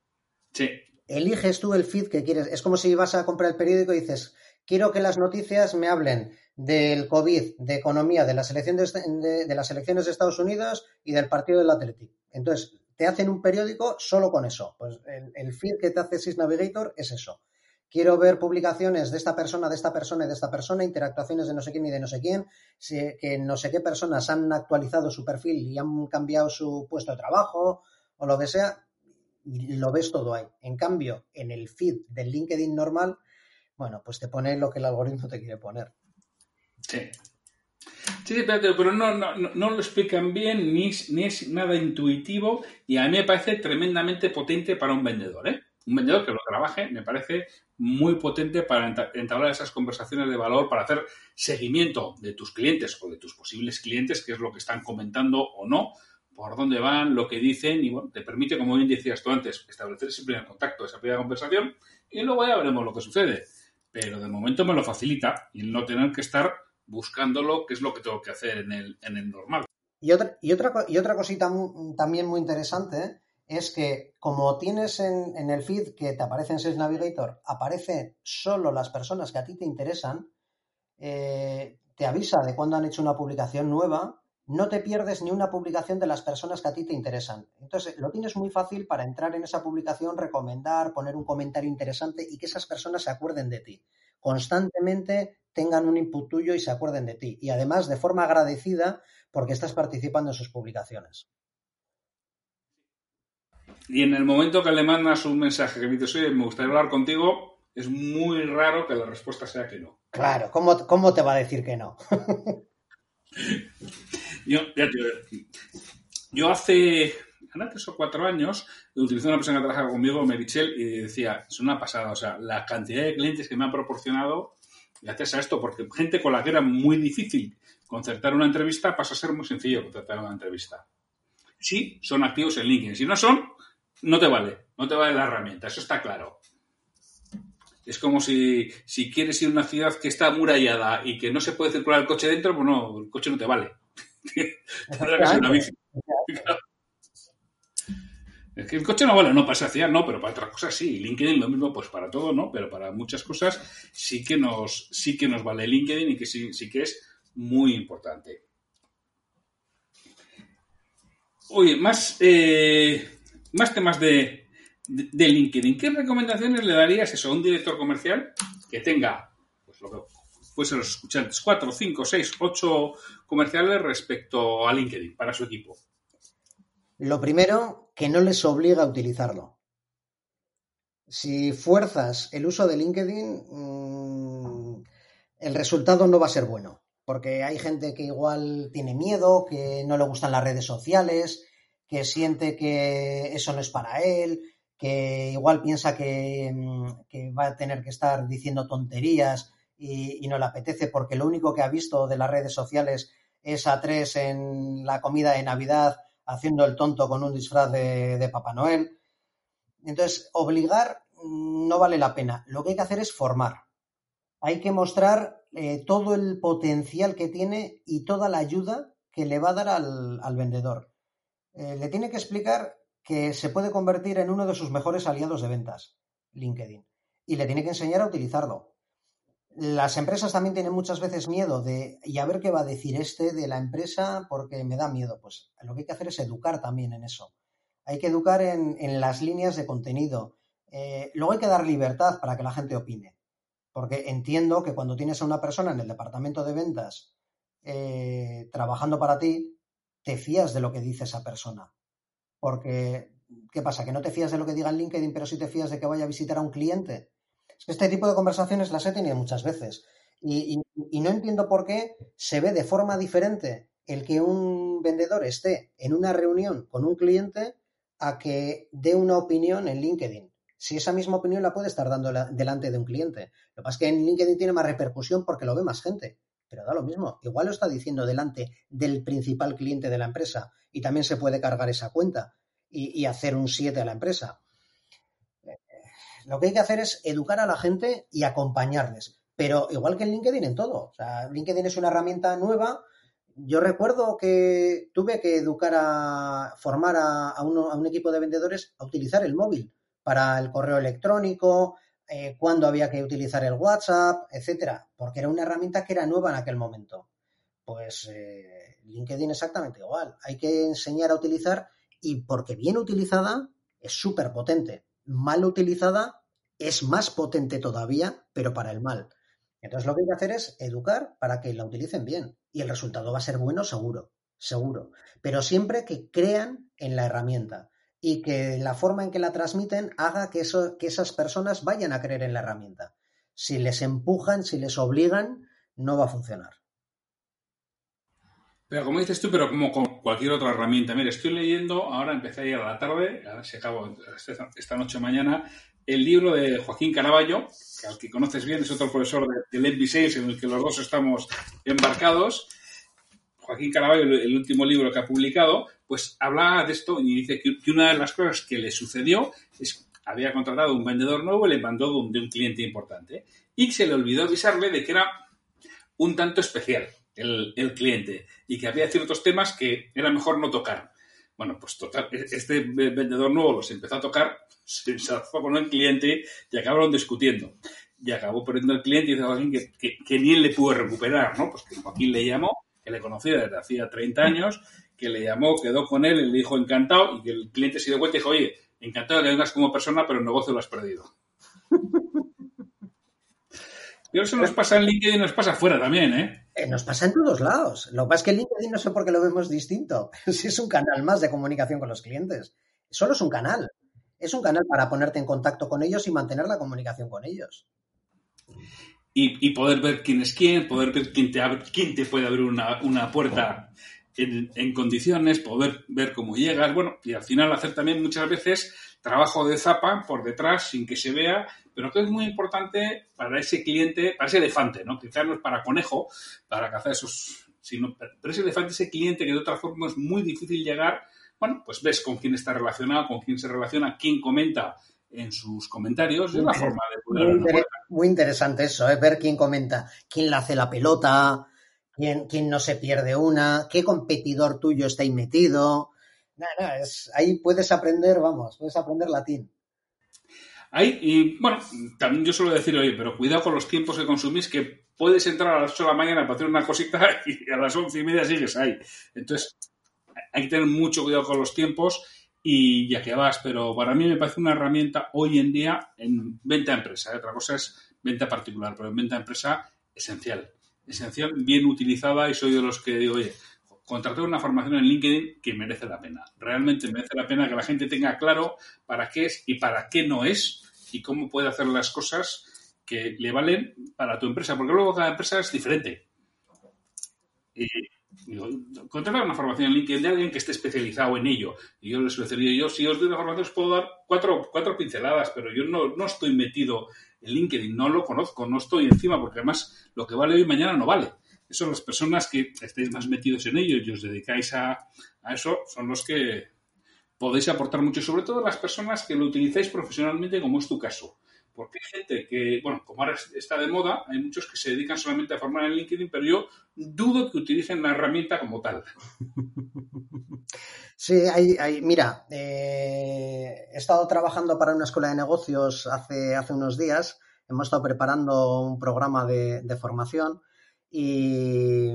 [0.52, 0.70] Sí.
[1.06, 2.46] Eliges tú el feed que quieres.
[2.46, 4.34] Es como si vas a comprar el periódico y dices,
[4.66, 9.70] quiero que las noticias me hablen del COVID, de economía, de las elecciones de, las
[9.70, 12.10] elecciones de Estados Unidos y del partido del Athletic.
[12.30, 14.76] Entonces, te hacen un periódico solo con eso.
[14.78, 14.98] Pues
[15.34, 17.40] el, feed que te hace Sys Navigator es eso.
[17.90, 21.54] Quiero ver publicaciones de esta persona, de esta persona y de esta persona, interactuaciones de
[21.54, 22.46] no sé quién y de no sé quién,
[22.88, 27.18] que no sé qué personas han actualizado su perfil y han cambiado su puesto de
[27.18, 27.82] trabajo,
[28.16, 28.84] o lo que sea,
[29.44, 30.44] y lo ves todo ahí.
[30.62, 33.18] En cambio, en el feed del LinkedIn normal,
[33.76, 35.92] bueno, pues te pone lo que el algoritmo te quiere poner.
[36.80, 37.10] Sí.
[38.24, 42.96] Sí, pero no, no, no, lo explican bien, ni es, ni es nada intuitivo y
[42.96, 45.46] a mí me parece tremendamente potente para un vendedor.
[45.48, 45.60] ¿eh?
[45.86, 47.46] Un vendedor que lo trabaje me parece
[47.76, 51.04] muy potente para entablar esas conversaciones de valor, para hacer
[51.34, 55.42] seguimiento de tus clientes o de tus posibles clientes, que es lo que están comentando
[55.42, 55.92] o no,
[56.34, 59.64] por dónde van, lo que dicen y bueno, te permite, como bien decías tú antes,
[59.68, 61.74] establecer ese primer contacto, esa primera conversación
[62.10, 63.44] y luego ya veremos lo que sucede.
[63.90, 66.52] Pero de momento me lo facilita y no tener que estar
[66.86, 69.64] buscándolo, que es lo que tengo que hacer en el, en el normal.
[70.00, 71.50] Y otra, y otra, y otra cosita
[71.96, 76.78] también muy interesante es que como tienes en, el feed que te aparece en Sales
[76.78, 80.28] Navigator, aparecen solo las personas que a ti te interesan,
[80.98, 85.50] eh, te avisa de cuando han hecho una publicación nueva no te pierdes ni una
[85.50, 87.46] publicación de las personas que a ti te interesan.
[87.60, 92.26] Entonces, lo tienes muy fácil para entrar en esa publicación, recomendar, poner un comentario interesante
[92.28, 93.82] y que esas personas se acuerden de ti.
[94.20, 97.38] Constantemente tengan un input tuyo y se acuerden de ti.
[97.40, 101.28] Y además, de forma agradecida, porque estás participando en sus publicaciones.
[103.88, 106.70] Y en el momento que le mandas un mensaje que me dices, oye, me gustaría
[106.70, 110.00] hablar contigo, es muy raro que la respuesta sea que no.
[110.10, 111.96] Claro, ¿cómo, cómo te va a decir que no?
[114.46, 114.60] yo,
[116.32, 117.14] yo hace
[117.70, 121.78] tres o cuatro años utilicé una persona que trabajaba conmigo, Merichel, y decía, es una
[121.78, 124.56] pasada, o sea, la cantidad de clientes que me han proporcionado
[125.00, 127.56] gracias a esto, porque gente con la que era muy difícil
[127.86, 130.86] concertar una entrevista pasa a ser muy sencillo concertar una entrevista.
[131.58, 132.96] Sí, son activos en LinkedIn.
[132.96, 133.48] Si no son,
[134.02, 136.40] no te vale, no te vale la herramienta, eso está claro.
[137.86, 141.40] Es como si, si quieres ir a una ciudad que está amurallada y que no
[141.40, 143.72] se puede circular el coche dentro, pues no, el coche no te vale.
[144.90, 145.72] Tendrá que ser una bici.
[148.56, 151.00] Es que el coche no vale, no para esa no, pero para otras cosas sí.
[151.00, 152.52] LinkedIn lo mismo, pues para todo, ¿no?
[152.52, 156.52] Pero para muchas cosas sí que nos, sí que nos vale LinkedIn y que sí,
[156.52, 157.04] sí que es
[157.34, 158.44] muy importante.
[161.50, 163.18] Oye, más, eh,
[163.52, 164.43] más temas de,
[164.86, 165.78] de, LinkedIn.
[165.78, 168.32] ¿Qué recomendaciones le darías eso, a un director comercial
[168.70, 170.14] que tenga, pues lo que
[170.54, 172.92] pues los escuchantes, cuatro, cinco, seis, ocho
[173.26, 175.76] comerciales respecto a LinkedIn para su equipo?
[176.98, 179.58] Lo primero, que no les obliga a utilizarlo.
[181.08, 184.84] Si fuerzas el uso de LinkedIn, mm,
[185.40, 189.84] el resultado no va a ser bueno, porque hay gente que igual tiene miedo, que
[189.84, 191.44] no le gustan las redes sociales,
[191.88, 194.40] que siente que eso no es para él,
[194.78, 200.44] que igual piensa que, mm, va a tener que estar diciendo tonterías y, no le
[200.44, 203.10] apetece porque lo único que ha visto de las redes sociales
[203.42, 205.96] es a tres en la comida de Navidad
[206.26, 208.98] haciendo el tonto con un disfraz de, Papá Noel.
[209.84, 212.44] Entonces, obligar mm, no vale la pena.
[212.46, 213.64] Lo que hay que hacer es formar.
[214.40, 219.38] Hay que mostrar eh, todo el potencial que tiene y toda la ayuda que le
[219.38, 220.90] va a dar al, vendedor.
[221.52, 225.42] Eh, le tiene que explicar que se puede convertir en uno de sus mejores aliados
[225.42, 225.98] de ventas,
[226.32, 226.86] LinkedIn.
[227.26, 228.74] Y le tiene que enseñar a utilizarlo.
[229.50, 232.96] Las empresas también tienen muchas veces miedo de, y a ver qué va a decir
[232.96, 235.20] este de la empresa porque me da miedo.
[235.20, 237.34] Pues lo que hay que hacer es educar también en eso.
[237.84, 240.38] Hay que educar en, las líneas de contenido.
[240.72, 243.14] Eh, luego hay que dar libertad para que la gente opine.
[243.72, 247.14] Porque entiendo que cuando tienes a una persona en el departamento de ventas
[247.62, 249.60] eh, trabajando para ti,
[250.02, 251.72] te fías de lo que dice esa persona.
[252.44, 253.10] Porque,
[253.50, 253.86] ¿qué pasa?
[253.86, 255.80] ¿Que no te fías de lo que diga en LinkedIn, pero sí te fías de
[255.80, 257.10] que vaya a visitar a un cliente?
[257.58, 259.86] Es que este tipo de conversaciones las he tenido muchas veces.
[260.20, 260.60] Y,
[261.00, 265.94] no entiendo por qué se ve de forma diferente el que un vendedor esté en
[265.94, 267.54] una reunión con un cliente
[267.98, 270.30] a que dé una opinión en LinkedIn.
[270.58, 273.32] Si esa misma opinión la puede estar dando delante de un cliente.
[273.54, 276.18] Lo que pasa es que en LinkedIn tiene más repercusión porque lo ve más gente
[276.54, 277.18] pero da lo mismo.
[277.22, 281.40] Igual lo está diciendo delante del principal cliente de la empresa y también se puede
[281.40, 282.36] cargar esa cuenta
[282.70, 284.40] y, hacer un 7 a la empresa.
[285.42, 285.58] Eh,
[286.26, 289.20] lo que hay que hacer es educar a la gente y acompañarles.
[289.36, 290.86] Pero igual que en LinkedIn en todo.
[290.86, 292.84] O sea, LinkedIn es una herramienta nueva.
[293.34, 299.24] Yo recuerdo que tuve que educar a formar a, un equipo de vendedores a utilizar
[299.24, 299.72] el móvil
[300.04, 301.76] para el correo electrónico,
[302.08, 306.30] eh, cuándo había que utilizar el WhatsApp, etcétera, porque era una herramienta que era nueva
[306.30, 307.08] en aquel momento.
[307.64, 310.16] Pues eh, LinkedIn exactamente igual.
[310.22, 311.68] Hay que enseñar a utilizar
[312.00, 313.50] y porque bien utilizada
[313.80, 314.84] es súper potente.
[315.06, 316.22] Mal utilizada
[316.58, 319.08] es más potente todavía, pero para el mal.
[319.60, 322.68] Entonces lo que hay que hacer es educar para que la utilicen bien y el
[322.68, 324.90] resultado va a ser bueno seguro, seguro.
[325.22, 327.70] Pero siempre que crean en la herramienta
[328.06, 331.94] y que la forma en que la transmiten haga que, eso, que esas personas vayan
[331.94, 332.94] a creer en la herramienta.
[333.32, 336.50] Si les empujan, si les obligan, no va a funcionar.
[338.68, 340.94] Pero como dices tú, pero como con cualquier otra herramienta.
[340.94, 343.56] Mira, estoy leyendo, ahora empecé ayer a la tarde, a ver si
[344.56, 345.50] esta noche o mañana,
[345.86, 347.46] el libro de Joaquín Caraballo,
[347.80, 350.78] que al que conoces bien, es otro profesor del MB6 en el que los dos
[350.78, 351.26] estamos
[351.64, 352.48] embarcados.
[353.36, 357.70] Joaquín Caraballo, el último libro que ha publicado, pues habla de esto y dice que,
[357.70, 361.58] una de las cosas que le sucedió es había contratado un vendedor nuevo y le
[361.58, 363.24] mandó de un, cliente importante
[363.56, 365.10] y se le olvidó avisarle de que era
[365.96, 370.92] un tanto especial el, cliente y que había ciertos temas que era mejor no tocar.
[371.36, 375.68] Bueno, pues total, e, este vendedor nuevo los empezó a tocar, se ensarció con el
[375.68, 377.54] cliente y acabaron discutiendo.
[378.00, 381.38] Y acabó perdiendo el cliente y dice Joaquín que, que, ni él le pudo recuperar,
[381.38, 381.50] ¿no?
[381.50, 382.50] Pues que Joaquín le llamó
[382.84, 384.60] que le conocía desde hacía 30 años,
[384.96, 387.90] que le llamó, quedó con él, y le dijo encantado y que el cliente se
[387.90, 390.68] dio cuenta y dijo, oye, encantado que vengas como persona, pero el negocio lo has
[390.68, 391.04] perdido.
[394.14, 396.46] Y eso nos pasa en LinkedIn y nos pasa afuera también, ¿eh?
[396.54, 396.68] ¿eh?
[396.68, 397.88] Nos pasa en todos lados.
[397.92, 400.12] Lo que pasa es que LinkedIn no sé por qué lo vemos distinto.
[400.26, 402.54] Si es un canal más de comunicación con los clientes.
[402.88, 403.72] Solo es un canal.
[404.16, 407.66] Es un canal para ponerte en contacto con ellos y mantener la comunicación con ellos.
[409.12, 412.44] Y, poder ver quién es quién, poder ver quién te, abre, quién te puede abrir
[412.44, 413.72] una, una puerta
[414.16, 419.46] en, condiciones, poder ver cómo llegas, bueno, y al final hacer también muchas veces trabajo
[419.46, 423.62] de zapa por detrás sin que se vea, pero que es muy importante para ese
[423.62, 424.98] cliente, para ese elefante, ¿no?
[424.98, 426.08] Quizás no es para conejo,
[426.48, 430.22] para cazar esos, sino, pero ese elefante, ese cliente que de otra forma es muy
[430.22, 431.02] difícil llegar,
[431.38, 434.76] bueno, pues ves con quién está relacionado, con quién se relaciona, quién comenta
[435.10, 437.66] en sus comentarios, es la forma de poder...
[437.88, 438.96] Muy, interesante eso, ¿eh?
[438.96, 441.46] ver quién comenta, quién le hace la pelota,
[441.96, 445.90] quién, quién no se pierde una, qué competidor tuyo está ahí metido.
[446.36, 449.50] Nada, es, ahí puedes aprender, vamos, puedes aprender latín.
[450.72, 451.58] Ahí, y bueno,
[451.98, 455.56] también yo suelo decir, oye, pero cuidado con los tiempos que consumís, que puedes entrar
[455.56, 458.04] a las 8 de la mañana para hacer una cosita y a las 11 y
[458.04, 458.76] media sigues ahí.
[459.14, 459.56] Entonces,
[460.32, 462.02] hay que tener mucho cuidado con los tiempos
[462.42, 466.40] y ya que vas, pero para mí me parece una herramienta hoy en día en
[466.42, 467.12] venta empresa.
[467.12, 467.18] ¿eh?
[467.18, 470.53] Otra cosa es venta particular, pero en venta empresa esencial
[470.86, 473.32] esencial, bien utilizada y soy de los que digo, oye,
[473.84, 476.24] contratar una formación en LinkedIn que merece la pena.
[476.38, 478.56] Realmente merece la pena que la gente tenga claro
[478.86, 480.62] para qué es y para qué no es
[480.92, 482.44] y cómo puede hacer las cosas
[482.86, 486.06] que le valen para tu empresa, porque luego cada empresa es diferente.
[487.54, 487.66] Y
[488.26, 488.48] digo,
[488.88, 491.56] contratar una formación en LinkedIn de alguien que esté especializado en ello.
[491.80, 494.76] Y yo les ofrecería, yo si os doy una formación os puedo dar cuatro, cuatro
[494.76, 496.88] pinceladas, pero yo no, no estoy metido
[497.24, 500.74] el LinkedIn no lo conozco, no estoy encima, porque además lo que vale hoy mañana
[500.74, 501.12] no vale.
[501.48, 504.88] Eso, las personas que estéis más metidos en ello y os dedicáis a,
[505.32, 506.44] eso, son los que
[507.18, 511.18] podéis aportar mucho, sobre todo las personas que lo utilizáis profesionalmente, como es tu caso.
[511.54, 514.98] Porque hay gente que, bueno, como ahora está de moda, hay muchos que se dedican
[514.98, 518.84] solamente a formar en LinkedIn, pero yo dudo que utilicen la herramienta como tal.
[520.96, 526.78] Sí, hay, mira, eh, he estado trabajando para una escuela de negocios hace, hace unos
[526.78, 530.40] días, hemos estado preparando un programa de, formación
[530.88, 531.92] y,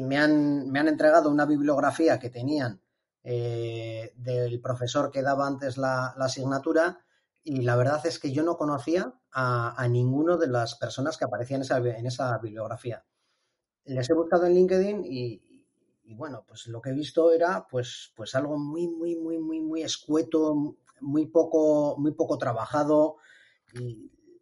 [0.00, 2.80] me, han, me, han, entregado una bibliografía que tenían
[3.22, 7.04] eh, del profesor que daba antes la, asignatura
[7.46, 11.24] y la verdad es que yo no conocía a, a ninguno de las personas que
[11.24, 13.04] aparecían en esa, en esa bibliografía.
[13.84, 15.64] Les he buscado en LinkedIn y,
[16.14, 19.82] bueno, pues lo que he visto era pues, pues algo muy, muy, muy, muy, muy
[19.82, 23.16] escueto, muy poco, muy poco trabajado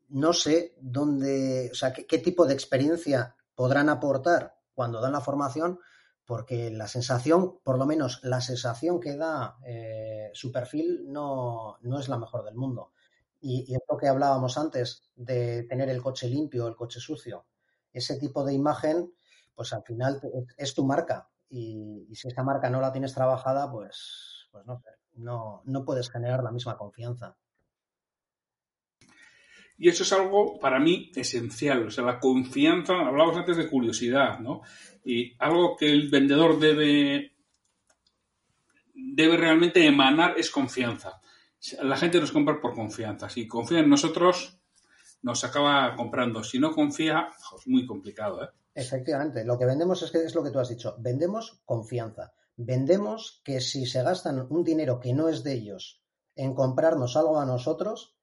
[0.09, 5.81] no sé dónde, o sea, qué, tipo de experiencia podrán aportar cuando dan la formación,
[6.27, 11.99] porque la sensación, por lo menos la sensación que da eh, su perfil no, no,
[11.99, 12.93] es la mejor del mundo.
[13.41, 17.47] Y, y es lo que hablábamos antes de tener el coche limpio, el coche sucio.
[17.93, 19.13] Ese tipo de imagen,
[19.55, 20.21] pues al final
[20.57, 24.83] es tu marca y, si esa marca no la tienes trabajada, pues, pues no,
[25.15, 27.37] no, no puedes generar la misma confianza.
[29.77, 31.87] Y eso es algo para mí esencial.
[31.87, 34.63] O sea, la confianza, hablábamos antes de curiosidad, ¿no?
[35.05, 37.33] Y algo que el vendedor debe,
[38.95, 41.21] debe realmente emanar es confianza.
[41.83, 43.29] La gente nos compra por confianza.
[43.29, 44.59] Si confía en nosotros,
[45.23, 46.45] nos acaba comprando.
[46.45, 48.49] Si no confía, es muy complicado, ¿eh?
[48.75, 52.35] Efectivamente, lo que vendemos es que es lo que tú has dicho, vendemos confianza.
[52.57, 56.03] Vendemos que si se gastan un dinero que no es de ellos
[56.35, 58.14] en comprarnos algo a nosotros,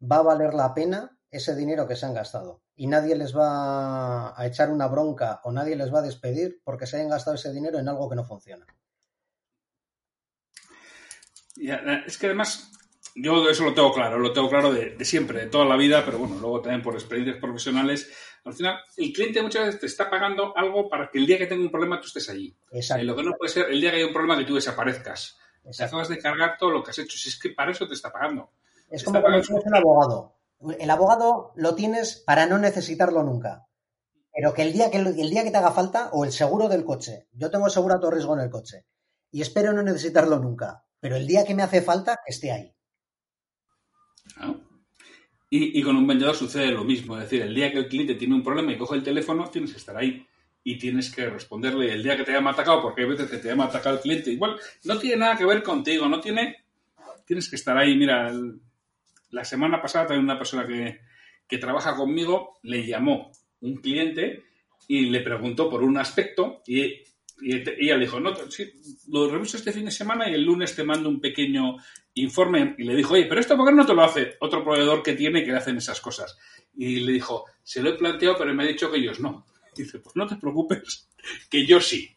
[0.00, 2.62] va a valer la pena ese dinero que se han gastado.
[2.76, 6.86] Y nadie les va a echar una bronca o nadie les va a despedir porque
[6.86, 8.66] se hayan gastado ese dinero en algo que no funciona.
[11.60, 12.70] Eh, es que además
[13.14, 16.18] yo eso lo tengo claro, lo tengo claro de, siempre, de toda la vida, pero
[16.18, 18.10] bueno, luego también por experiencias profesionales.
[18.44, 21.46] Al final, el cliente muchas veces te está pagando algo para que el día que
[21.46, 22.56] tenga un problema tú estés allí.
[22.72, 23.02] Exacto.
[23.02, 25.38] Eh, lo que no puede ser el día que hay un problema que tú desaparezcas.
[25.76, 27.18] Te acabas de cargar todo lo que has hecho.
[27.18, 28.50] Si es que para eso te está pagando.
[28.90, 30.36] Es como cuando tienes un abogado.
[30.78, 33.66] El abogado lo tienes para no necesitarlo nunca.
[34.32, 36.84] Pero que el día que, el día que te haga falta, o el seguro del
[36.84, 37.28] coche.
[37.32, 38.84] Yo tengo seguro a todo riesgo en el coche.
[39.32, 40.84] Y espero no necesitarlo nunca.
[41.00, 42.74] Pero el día que me hace falta, que esté ahí.
[45.52, 47.16] Y, con un vendedor sucede lo mismo.
[47.16, 49.72] Es decir, el día que el cliente tiene un problema y coge el teléfono, tienes
[49.72, 50.24] que estar ahí
[50.62, 53.50] y tienes que responderle el día que te haya atacado, porque hay veces que te
[53.50, 54.30] haya atacado el cliente.
[54.30, 56.64] Igual no tiene nada que ver contigo, no tiene.
[57.24, 57.96] Tienes que estar ahí.
[57.96, 58.30] Mira,
[59.30, 61.00] la semana pasada también una persona que,
[61.46, 64.44] que trabaja conmigo le llamó un cliente
[64.88, 67.02] y le preguntó por un aspecto y,
[67.42, 68.70] ella le dijo, no, sí,
[69.08, 71.76] lo reviso este fin de semana y el lunes te mando un pequeño
[72.12, 75.02] informe y le dijo, oye, pero esto por qué no te lo hace otro proveedor
[75.02, 76.36] que tiene que le hacen esas cosas.
[76.74, 79.46] Y le dijo, se lo he planteado, pero me ha dicho que ellos no.
[79.74, 81.08] dice, pues no te preocupes,
[81.48, 82.14] que yo sí.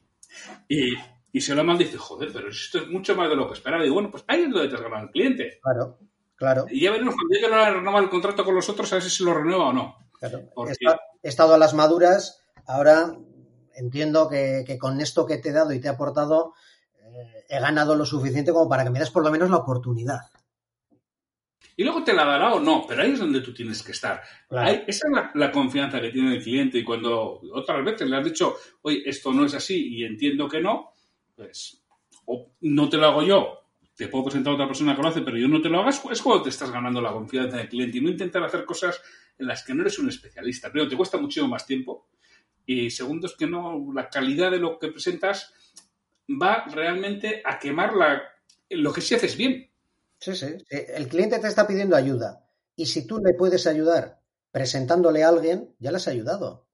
[0.67, 0.93] Y,
[1.31, 3.53] y se lo manda y dice, joder, pero esto es mucho más de lo que
[3.53, 3.85] esperaba.
[3.85, 5.59] Y bueno, pues ahí es has ganado al cliente.
[5.61, 5.99] Claro,
[6.43, 6.65] claro.
[6.69, 9.09] Y ya veremos cuando llegue a renovar el contrato con los otros, a ver si
[9.09, 9.97] se lo renueva o no.
[10.19, 10.49] Claro.
[11.21, 13.15] He estado a las maduras, ahora
[13.75, 16.53] entiendo que, con esto que te he dado y te he aportado,
[16.99, 20.19] eh, he ganado lo suficiente como para que me des por lo menos la oportunidad.
[21.77, 24.21] Y luego te la dará o no, pero ahí es donde tú tienes que estar.
[24.51, 25.01] esa es
[25.33, 29.31] la, confianza que tiene el cliente y cuando otras veces le has dicho, oye, esto
[29.31, 30.91] no es así y entiendo que no,
[31.35, 31.83] pues
[32.25, 33.62] o no te lo hago yo,
[33.95, 36.01] te puedo presentar a otra persona que lo hace, pero yo no te lo hagas,
[36.11, 38.99] es cuando te estás ganando la confianza del cliente y no intentar hacer cosas
[39.37, 40.71] en las que no eres un especialista.
[40.71, 42.07] Primero, te cuesta muchísimo más tiempo
[42.65, 45.53] y segundo, es que no, la calidad de lo que presentas
[46.29, 48.21] va realmente a quemar la,
[48.69, 49.69] lo que sí haces bien.
[50.17, 54.21] Sí, sí, El cliente te está pidiendo ayuda y si tú le puedes ayudar
[54.51, 56.67] presentándole a alguien, ya le has ayudado.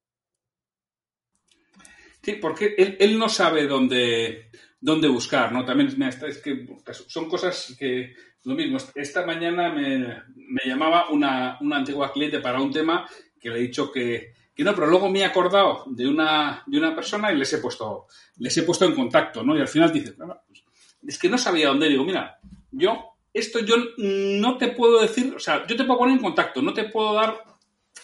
[2.22, 5.63] Sí, porque él, no sabe dónde, dónde buscar, ¿no?
[5.63, 6.67] También es que
[7.07, 8.13] son cosas que,
[8.43, 10.24] lo mismo, esta mañana me,
[10.65, 13.07] llamaba una, antigua cliente para un tema
[13.39, 16.93] que le he dicho que, no, pero luego me he acordado de una, de una
[16.93, 18.07] persona y les he puesto,
[18.38, 19.57] les he puesto en contacto, ¿no?
[19.57, 20.63] Y al final dice, pues,
[21.07, 21.88] es que no sabía dónde.
[21.88, 22.39] Digo, mira,
[22.72, 26.61] yo, esto yo no te puedo decir, o sea, yo te puedo poner en contacto,
[26.61, 27.41] no te puedo dar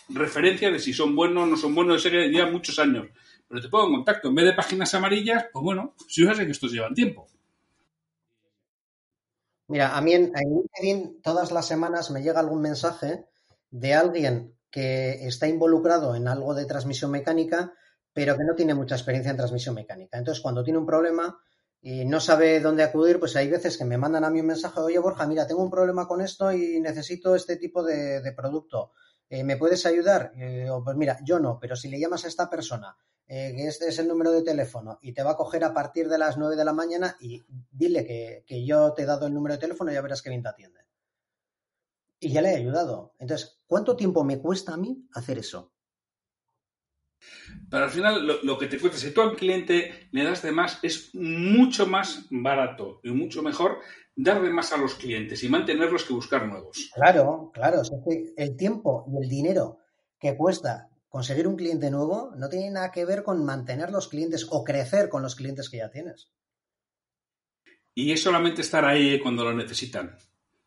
[0.09, 3.07] referencia de si son buenos o no son buenos, sé que ya muchos años
[3.55, 4.27] pero te pongo en contacto.
[4.27, 7.25] En vez de páginas amarillas, pues bueno, si sé que estos llevan tiempo.
[9.67, 13.25] Mira, a mí en, LinkedIn todas las semanas me llega algún mensaje
[13.71, 17.73] de alguien que está involucrado en algo de transmisión mecánica,
[18.11, 20.17] pero que no tiene mucha experiencia en transmisión mecánica.
[20.17, 21.39] Entonces, cuando tiene un problema
[21.81, 24.81] y no sabe dónde acudir, pues hay veces que me mandan a mí un mensaje,
[24.81, 28.91] oye Borja, mira, tengo un problema con esto y necesito este tipo de, producto.
[29.29, 30.33] Eh, ¿Me puedes ayudar?
[30.35, 32.97] Eh, pues mira, yo no, pero si le llamas a esta persona
[33.27, 36.07] eh, que este es el número de teléfono y te va a coger a partir
[36.09, 39.55] de las 9 de la mañana y dile que, yo te he dado el número
[39.55, 40.81] de teléfono y ya verás que bien te atiende.
[42.19, 43.13] Y ya le he ayudado.
[43.17, 45.71] Entonces, ¿cuánto tiempo me cuesta a mí hacer eso?
[47.69, 50.77] Pero al final lo, que te cuesta, si tú al cliente le das de más,
[50.83, 53.79] es mucho más barato y mucho mejor
[54.15, 56.91] dar de más a los clientes y mantenerlos que buscar nuevos.
[56.93, 57.81] Claro, claro.
[58.37, 59.79] el tiempo y el dinero
[60.19, 64.47] que cuesta conseguir un cliente nuevo no tiene nada que ver con mantener los clientes
[64.49, 66.29] o crecer con los clientes que ya tienes.
[67.93, 70.17] Y es solamente estar ahí cuando lo necesitan.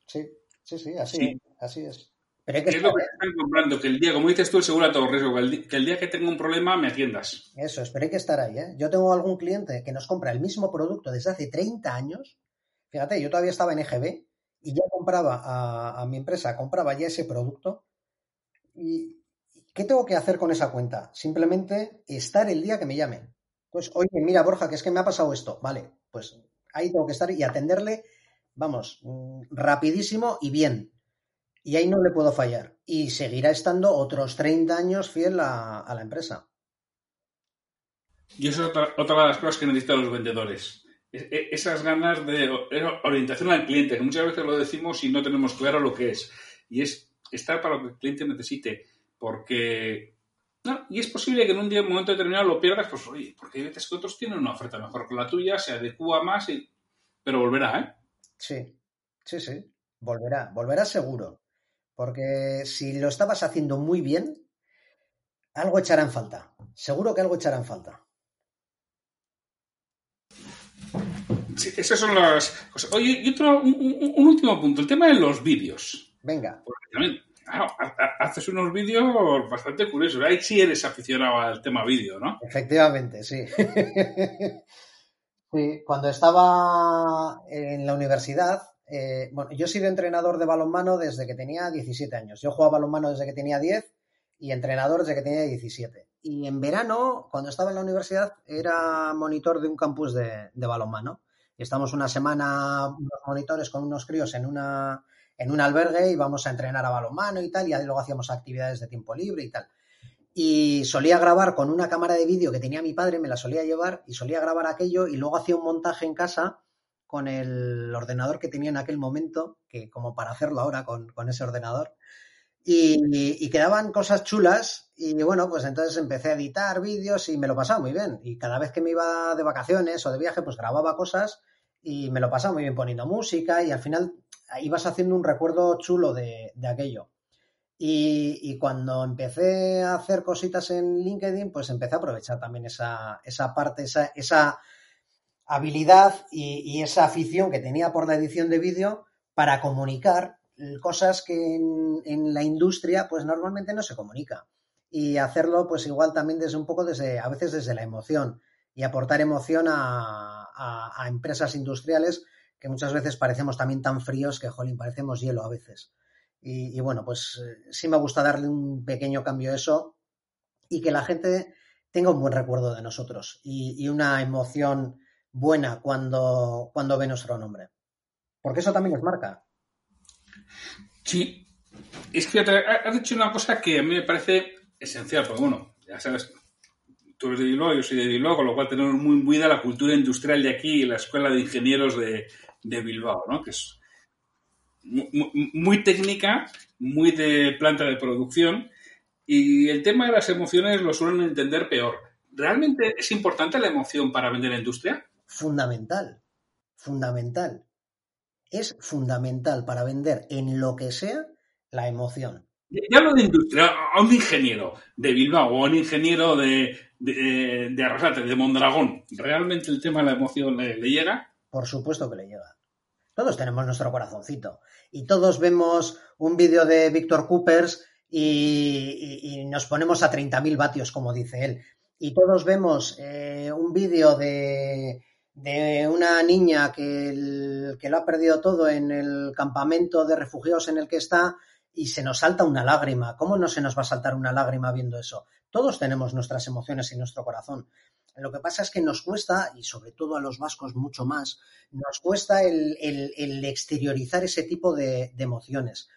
[0.07, 0.27] Sí,
[0.63, 2.15] sí, sí, así, así es.
[2.47, 3.79] Pero que es lo que están comprando?
[3.79, 6.07] Que el día, como dices tú, el seguro a todo riesgo, que el, día que
[6.07, 7.53] tenga un problema me atiendas.
[7.55, 8.57] Eso, pero hay que estar ahí.
[8.57, 8.75] ¿eh?
[8.79, 12.39] Yo tengo algún cliente que nos compra el mismo producto desde hace 30 años.
[12.89, 14.25] Fíjate, yo todavía estaba en EGB
[14.63, 17.85] y ya compraba a, a mi empresa, compraba ya ese producto
[18.75, 19.18] y,
[19.79, 21.09] ¿Qué tengo que hacer con esa cuenta?
[21.15, 23.33] Simplemente estar el día que me llamen.
[23.71, 25.61] Pues, oye, mira, Borja, que es que me ha pasado esto.
[25.63, 26.37] Vale, pues
[26.73, 28.03] ahí tengo que estar y atenderle,
[28.57, 30.91] vamos, mm, rapidísimo y bien.
[31.63, 32.77] Y ahí no le puedo fallar.
[32.87, 36.49] Y seguirá estando otros 30 años fiel a, la empresa.
[38.37, 40.85] Y eso es otra, de las cosas que necesitan los vendedores.
[41.13, 42.51] E, e, esas ganas de
[43.05, 46.33] orientación al cliente, que muchas veces lo decimos y no tenemos claro lo que es.
[46.69, 50.17] Y es estar para lo que el cliente necesite porque.
[50.65, 53.35] No, y es posible que en un día, un momento determinado lo pierdas, pues oye,
[53.39, 56.49] porque hay veces que otros tienen una oferta mejor que la tuya, se adecua más,
[56.49, 56.69] y...
[57.23, 57.95] pero volverá, ¿eh?
[58.37, 58.79] Sí,
[59.25, 59.65] sí, sí,
[60.01, 61.41] volverá, volverá seguro.
[61.95, 64.47] Porque si lo estabas haciendo muy bien,
[65.55, 66.55] algo echará en falta.
[66.75, 68.05] Seguro que algo echará en falta.
[71.57, 72.93] Sí, esas son las cosas.
[72.93, 76.15] Oye, y otro, un, último punto, el tema de los vídeos.
[76.23, 76.63] Venga.
[76.65, 77.23] Porque también
[78.19, 80.23] haces unos vídeos bastante curiosos.
[80.25, 82.39] Ahí sí eres aficionado al tema vídeo, ¿no?
[82.43, 83.47] Efectivamente, sí.
[85.53, 85.83] sí.
[85.87, 91.35] Cuando estaba en la universidad, eh, bueno, yo he sido entrenador de balonmano desde que
[91.35, 92.41] tenía 17 años.
[92.41, 93.93] Yo jugaba balonmano desde que tenía 10
[94.39, 96.09] y entrenador desde que tenía 17.
[96.23, 100.67] Y en verano, cuando estaba en la universidad, era monitor de un campus de, de
[100.67, 101.23] balonmano.
[101.57, 105.05] Y estamos una semana, unos monitores con unos críos en una
[105.39, 108.89] en un albergue íbamos a entrenar a balonmano y tal, y luego hacíamos actividades de
[108.89, 109.69] tiempo libre y tal.
[110.35, 113.65] Y solía grabar con una cámara de vídeo que tenía mi padre, me la solía
[113.65, 116.61] llevar y solía grabar aquello y luego hacía un montaje en casa
[117.07, 121.45] con el ordenador que tenía en aquel momento, que como para hacerlo ahora con, ese
[121.45, 121.95] ordenador.
[122.65, 127.55] y, quedaban cosas chulas y bueno, pues entonces empecé a editar vídeos y me lo
[127.55, 128.19] pasaba muy bien.
[128.25, 131.41] Y cada vez que me iba de vacaciones o de viaje, pues grababa cosas
[131.81, 134.13] y me lo pasaba muy bien poniendo música y al final
[134.61, 137.11] ibas haciendo un recuerdo chulo de, aquello.
[137.77, 143.55] Y, cuando empecé a hacer cositas en LinkedIn, pues empecé a aprovechar también esa, esa
[143.55, 144.59] parte, esa, esa
[145.49, 150.39] habilidad y, esa afición que tenía por la edición de vídeo para comunicar
[150.81, 154.47] cosas que en, la industria pues normalmente no se comunica.
[154.91, 158.41] Y hacerlo pues igual también desde un poco desde, a veces desde la emoción
[158.75, 160.45] y aportar emoción a,
[161.07, 162.25] empresas industriales
[162.59, 165.93] que muchas veces parecemos también tan fríos que, jolín, parecemos hielo a veces.
[166.41, 169.97] Y, bueno, pues eh, sí me gusta darle un pequeño cambio a eso
[170.69, 171.55] y que la gente
[171.91, 175.01] tenga un buen recuerdo de nosotros y una emoción
[175.33, 177.69] buena cuando, cuando ve nuestro nombre.
[178.41, 179.45] Porque eso también es marca.
[181.05, 181.47] Sí.
[182.13, 185.99] Es que has dicho una cosa que a mí me parece esencial, porque bueno, ya
[186.01, 186.33] sabes,
[187.17, 189.63] tú eres de Bilbao, yo soy de Bilbao, con lo cual tenemos muy buena la
[189.63, 192.27] cultura industrial de aquí y la Escuela de Ingenieros de,
[192.63, 193.43] Bilbao, ¿no?
[193.43, 193.79] Que es
[194.83, 198.71] muy, técnica, muy de planta de producción,
[199.27, 201.97] y el tema de las emociones lo suelen entender peor.
[202.33, 205.05] ¿Realmente es importante la emoción para vender la industria?
[205.29, 206.21] fundamental,
[206.75, 207.63] fundamental.
[208.51, 211.27] Es fundamental para vender en lo que sea
[211.71, 212.47] la emoción.
[212.71, 217.85] Ya hablo de industria, a un ingeniero de Bilbao o a un ingeniero de, de,
[217.85, 221.33] Arrasate, de Mondragón, ¿realmente el tema de la emoción le, llega?
[221.51, 222.57] Por supuesto que le llega.
[223.15, 224.61] Todos tenemos nuestro corazoncito.
[224.91, 230.93] Y todos vemos un vídeo de Víctor Coopers y, y, nos ponemos a 30.000 vatios,
[230.93, 231.63] como dice él.
[231.99, 235.03] Y todos vemos eh, un vídeo de,
[235.35, 240.79] de una niña que, que, lo ha perdido todo en el campamento de refugiados en
[240.79, 241.37] el que está
[241.73, 243.17] y se nos salta una lágrima.
[243.17, 245.27] ¿Cómo no se nos va a saltar una lágrima viendo eso?
[245.51, 247.69] Todos tenemos nuestras emociones en nuestro corazón.
[248.17, 251.39] Lo que pasa es que nos cuesta, y sobre todo a los vascos mucho más,
[251.71, 252.77] nos cuesta el,
[253.45, 255.89] exteriorizar ese tipo de, emociones.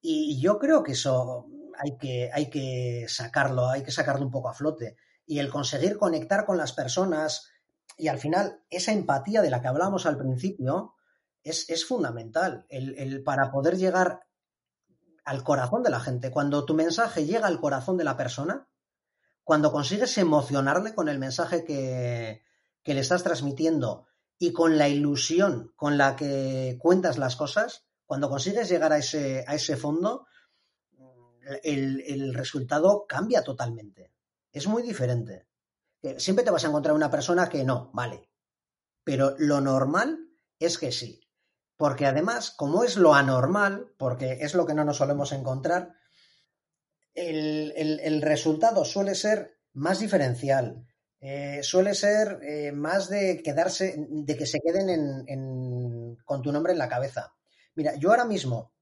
[0.00, 1.46] Y yo creo que eso
[1.78, 4.96] hay que, hay que sacarlo, hay que sacarlo un poco a flote.
[5.26, 7.48] Y el conseguir conectar con las personas,
[7.96, 10.94] y al final, esa empatía de la que hablábamos al principio
[11.44, 14.26] es, fundamental el, para poder llegar
[15.24, 16.30] al corazón de la gente.
[16.30, 18.68] Cuando tu mensaje llega al corazón de la persona,
[19.44, 22.42] cuando consigues emocionarle con el mensaje que,
[22.82, 24.06] que le estás transmitiendo
[24.38, 29.44] y con la ilusión con la que cuentas las cosas, cuando consigues llegar a ese,
[29.46, 30.26] a ese fondo,
[31.62, 34.12] el, el resultado cambia totalmente.
[34.50, 35.46] Es muy diferente
[36.18, 38.28] siempre te vas a encontrar una persona que no, vale.
[39.04, 40.28] Pero lo normal
[40.58, 41.20] es que sí.
[41.76, 45.94] Porque además, como es lo anormal, porque es lo que no nos solemos encontrar,
[47.14, 50.86] el, resultado suele ser más diferencial,
[51.20, 56.78] eh, suele ser eh, más de quedarse, de que se queden con tu nombre en
[56.78, 57.34] la cabeza.
[57.74, 58.72] Mira, yo ahora mismo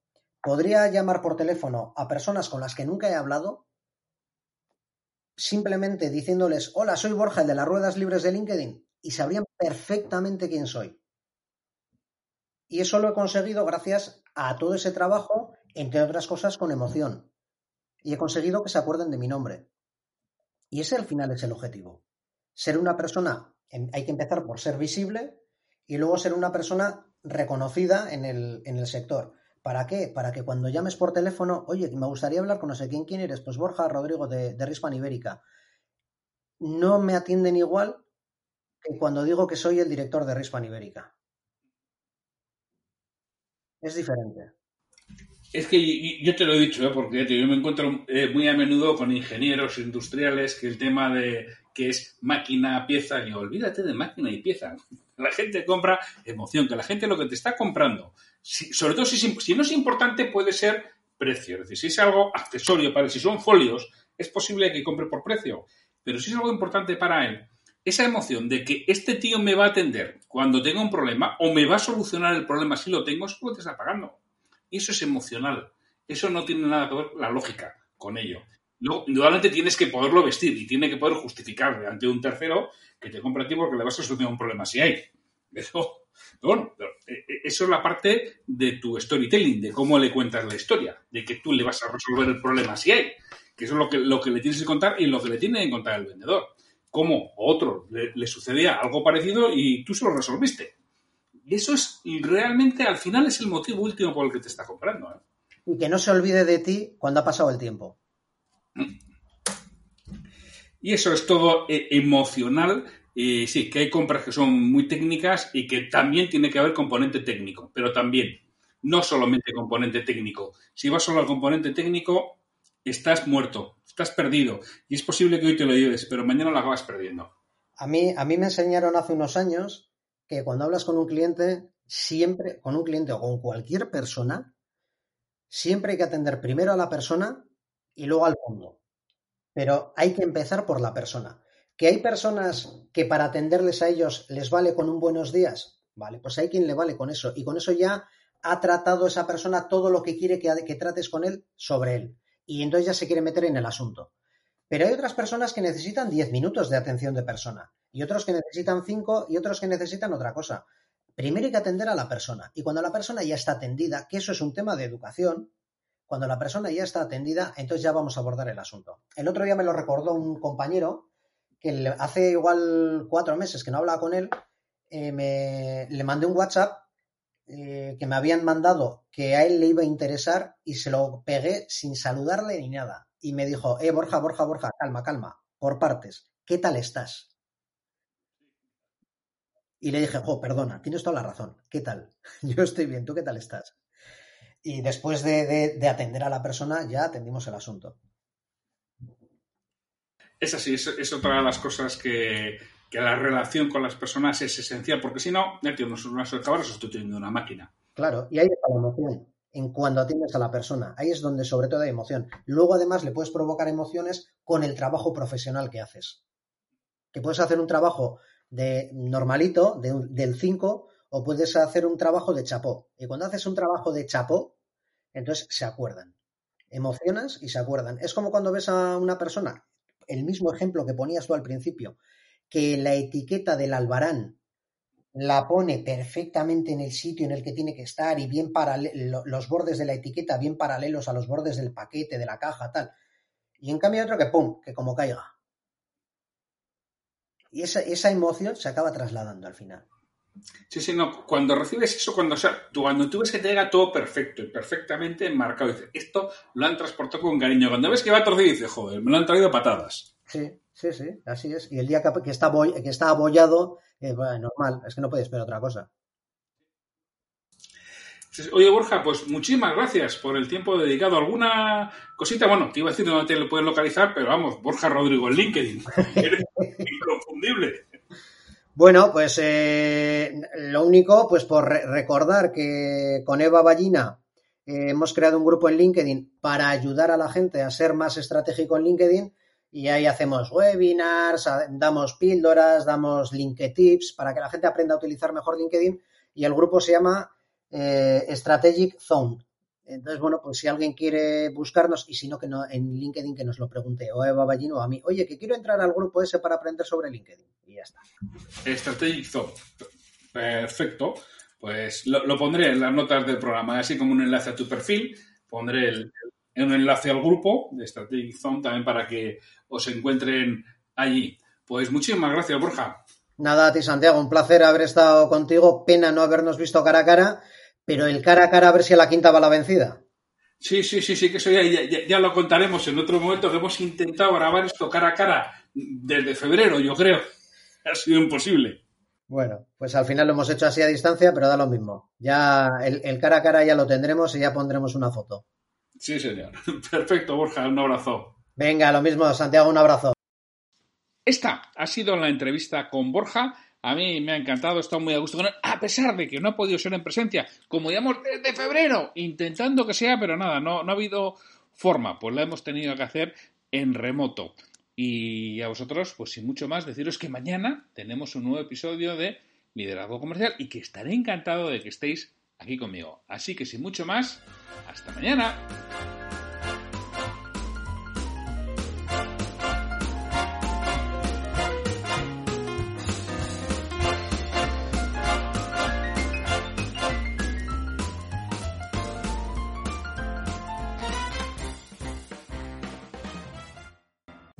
[0.43, 3.66] podría llamar por teléfono a personas con las que nunca he hablado
[5.37, 10.49] simplemente diciéndoles, hola, soy Borja, el de las ruedas libres de LinkedIn, y sabrían perfectamente
[10.49, 11.01] quién soy.
[12.68, 17.32] Y eso lo he conseguido gracias a todo ese trabajo, entre otras cosas, con emoción.
[18.03, 19.68] Y he conseguido que se acuerden de mi nombre.
[20.70, 22.03] Y ese al final es el objetivo.
[22.55, 25.38] Ser una persona, hay que empezar por ser visible
[25.86, 29.34] y luego ser una persona reconocida en el, en el sector.
[29.62, 30.09] ¿Para qué?
[30.09, 33.20] Para que cuando llames por teléfono, oye, me gustaría hablar con no sé quién, quién
[33.20, 35.42] eres, pues Borja Rodrigo de, de Rispan Ibérica.
[36.59, 38.05] No me atienden igual
[38.80, 41.14] que cuando digo que soy el director de Rispan Ibérica.
[43.80, 44.55] Es diferente.
[45.53, 46.90] Es que yo te lo he dicho, ¿eh?
[46.94, 51.46] porque yo me encuentro eh, muy a menudo con ingenieros industriales que el tema de
[51.74, 54.76] que es máquina, pieza, y olvídate de máquina y pieza.
[55.16, 59.18] La gente compra emoción, que la gente lo que te está comprando, sobre todo si,
[59.18, 60.84] si, no es importante, puede ser
[61.16, 61.57] precio.
[61.57, 63.88] Es decir, si es algo accesorio para él, si son folios,
[64.18, 65.66] es posible que compre por precio.
[66.03, 67.46] Pero si es algo importante para él,
[67.84, 71.53] esa emoción de que este tío me va a atender cuando tenga un problema o
[71.53, 74.22] me va a solucionar el problema si lo tengo, eso lo que te está pagando.
[74.73, 75.73] Eso es emocional.
[76.09, 78.41] Eso no tiene nada que ver la lógica con ello.
[78.81, 82.70] Luego, indudablemente tienes que poderlo vestir y tiene que poder justificar ante un tercero
[83.01, 85.01] que te compra a ti porque le vas a solucionar un problema si hay.
[85.53, 86.07] Eso,
[86.41, 86.75] bueno,
[87.07, 90.99] eh, eh, eso es la parte de tu storytelling, de cómo le cuentas la historia,
[91.11, 93.12] de que tú le vas a resolver el problema si hay.
[93.55, 95.39] Que eso es lo que, lo que le tienes que contar y lo que le
[95.39, 96.49] tiene que contar el vendedor.
[96.91, 100.77] Cómo otro le, sucedía algo parecido y tú se lo resolviste.
[101.45, 104.64] Y eso es realmente, al final, es el motivo último por el que te está
[104.64, 105.11] comprando.
[105.11, 105.20] ¿eh?
[105.64, 107.99] y que no se olvide de ti cuando ha pasado el tiempo.
[110.80, 112.84] Y eso es todo eh, emocional.
[113.14, 116.72] Y sí, que hay compras que son muy técnicas y que también tiene que haber
[116.72, 118.40] componente técnico, pero también,
[118.82, 120.55] no solamente componente técnico.
[120.74, 122.40] Si vas solo al componente técnico,
[122.82, 124.61] estás muerto, estás perdido.
[124.88, 127.30] Y es posible que hoy te lo lleves, pero mañana lo acabas perdiendo.
[127.76, 129.91] A mí, a mí me enseñaron hace unos años
[130.37, 134.55] que cuando hablas con un cliente, siempre, con un cliente o con cualquier persona,
[135.49, 137.47] siempre hay que atender primero a la persona
[137.95, 138.80] y luego al fondo.
[139.53, 141.43] Pero hay que empezar por la persona.
[141.76, 146.18] Que hay personas que para atenderles a ellos les vale con un buenos días, vale,
[146.18, 147.33] pues hay quien le vale con eso.
[147.37, 148.09] Y con eso ya
[148.43, 152.18] ha tratado esa persona todo lo que quiere que, que trates con él sobre él.
[152.47, 154.12] Y entonces ya se quiere meter en el asunto.
[154.66, 158.32] Pero hay otras personas que necesitan 10 minutos de atención de persona, y otros que
[158.32, 160.64] necesitan 5 y otros que necesitan otra cosa.
[161.14, 164.16] Primero hay que atender a la persona, y cuando la persona ya está atendida, que
[164.16, 165.53] eso es un tema de educación,
[166.07, 169.01] cuando la persona ya está atendida, entonces ya vamos a abordar el asunto.
[169.16, 171.11] El otro día me lo recordó un compañero
[171.61, 174.28] que hace igual cuatro meses que no hablaba con él,
[174.90, 176.82] eh, me, le mandé un WhatsApp
[177.47, 181.22] eh, que me habían mandado que a él le iba a interesar y se lo
[181.24, 185.78] pegué sin saludarle ni nada y me dijo, eh, Borja, Borja, Borja, calma, calma, por
[185.78, 187.32] partes, ¿qué tal estás?
[189.85, 192.12] Y le dije, oh, perdona, tienes toda la razón, ¿qué tal?
[192.43, 193.76] Yo estoy bien, ¿tú qué tal estás?
[194.62, 197.99] Y después de, atender a la persona, ya atendimos el asunto.
[200.39, 202.59] Es así, es, otra de las cosas que,
[202.93, 206.24] la relación con las personas es esencial, porque si no, ya tío, no es una
[206.24, 207.74] sola estoy teniendo una máquina.
[207.93, 210.95] Claro, y ahí está la emoción en cuando atiendes a la persona.
[210.97, 212.28] Ahí es donde sobre todo hay emoción.
[212.47, 216.24] Luego además le puedes provocar emociones con el trabajo profesional que haces.
[217.11, 218.20] Que puedes hacer un trabajo
[218.53, 222.90] de normalito, del 5, o puedes hacer un trabajo de chapó.
[222.98, 224.59] Y cuando haces un trabajo de chapó,
[225.14, 226.14] entonces se acuerdan.
[226.68, 227.98] Emocionas y se acuerdan.
[228.00, 229.64] Es como cuando ves a una persona,
[230.07, 231.96] el mismo ejemplo que ponías tú al principio,
[232.50, 234.38] que la etiqueta del albarán
[235.14, 239.22] la pone perfectamente en el sitio en el que tiene que estar y bien paralelo,
[239.24, 242.70] los bordes de la etiqueta bien paralelos a los bordes del paquete, de la caja,
[242.70, 242.90] tal.
[243.61, 245.24] Y en cambio hay otro que pum, que como caiga.
[247.53, 249.84] Y esa, esa emoción se acaba trasladando al final.
[250.68, 251.26] Sí, sí, no.
[251.26, 254.46] Cuando recibes eso, cuando, o sea, cuando tú ves que te llega todo perfecto y
[254.46, 257.68] perfectamente marcado, dices, esto lo han transportado con cariño.
[257.68, 260.16] Cuando ves que va a torcido, dices, joder, me lo han traído patadas.
[260.24, 261.70] Sí, sí, sí, así es.
[261.70, 262.50] Y el día que, está,
[262.82, 265.90] que está abollado, eh, normal, es que no puedes esperar otra cosa.
[268.53, 271.18] Oye, Borja, pues muchísimas gracias por el tiempo dedicado.
[271.18, 272.46] ¿Alguna cosita?
[272.46, 275.34] Bueno, te iba a decir dónde te lo puedes localizar, pero vamos, Borja Rodrigo en
[275.34, 275.84] LinkedIn.
[278.75, 284.18] Bueno, pues eh, lo único, pues por recordar que con Eva Ballina
[284.64, 288.16] eh, hemos creado un grupo en LinkedIn para ayudar a la gente a ser más
[288.16, 289.35] estratégico en LinkedIn
[289.73, 295.33] y ahí hacemos webinars, damos píldoras, damos LinkedIn para que la gente aprenda a utilizar
[295.33, 296.01] mejor LinkedIn
[296.35, 297.31] y el grupo se llama
[297.70, 299.39] eh, Strategic Zone.
[299.95, 303.45] Entonces, bueno, pues si alguien quiere buscarnos y si no, que no en LinkedIn que
[303.45, 305.93] nos lo pregunte o a Eva Ballino o a mí, oye, que quiero entrar al
[305.93, 308.01] grupo ese para aprender sobre LinkedIn y ya está.
[308.66, 309.53] Strategic Zone.
[310.32, 311.14] Perfecto.
[311.59, 314.68] Pues lo, lo pondré en las notas del programa, así como un enlace a tu
[314.68, 315.16] perfil,
[315.49, 316.12] pondré el,
[316.57, 319.38] un enlace al grupo de Strategic Zone también para que
[319.68, 320.64] os encuentren
[320.97, 321.38] allí.
[321.64, 323.05] Pues muchísimas gracias, Borja.
[323.38, 325.84] Nada, a ti, Santiago, un placer haber estado contigo.
[325.84, 327.43] Pena no habernos visto cara a cara,
[327.85, 330.03] pero el cara a cara a ver si a la quinta va la vencida.
[330.59, 333.80] Sí, sí, sí, sí, que eso ya, ya, lo contaremos en otro momento que hemos
[333.80, 337.18] intentado grabar esto cara a cara desde febrero, yo creo.
[337.85, 338.85] Ha sido imposible.
[339.27, 342.12] Bueno, pues al final lo hemos hecho así a distancia, pero da lo mismo.
[342.19, 345.47] Ya el cara a cara ya lo tendremos y ya pondremos una foto.
[346.02, 346.51] Sí, señor.
[346.90, 348.35] Perfecto, Borja, un abrazo.
[348.56, 350.12] Venga, lo mismo, Santiago, un abrazo.
[351.24, 353.55] Esta ha sido la entrevista con Borja.
[353.82, 356.28] A mí me ha encantado, he estado muy a gusto con él, a pesar de
[356.28, 360.36] que no ha podido ser en presencia, como digamos desde febrero, intentando que sea, pero
[360.36, 361.36] nada, no, no ha habido
[361.74, 363.34] forma, pues la hemos tenido que hacer
[363.72, 364.54] en remoto.
[364.94, 369.38] Y a vosotros, pues sin mucho más, deciros que mañana tenemos un nuevo episodio de
[369.74, 373.22] Liderazgo Comercial y que estaré encantado de que estéis aquí conmigo.
[373.26, 374.40] Así que sin mucho más,
[374.86, 375.56] hasta mañana.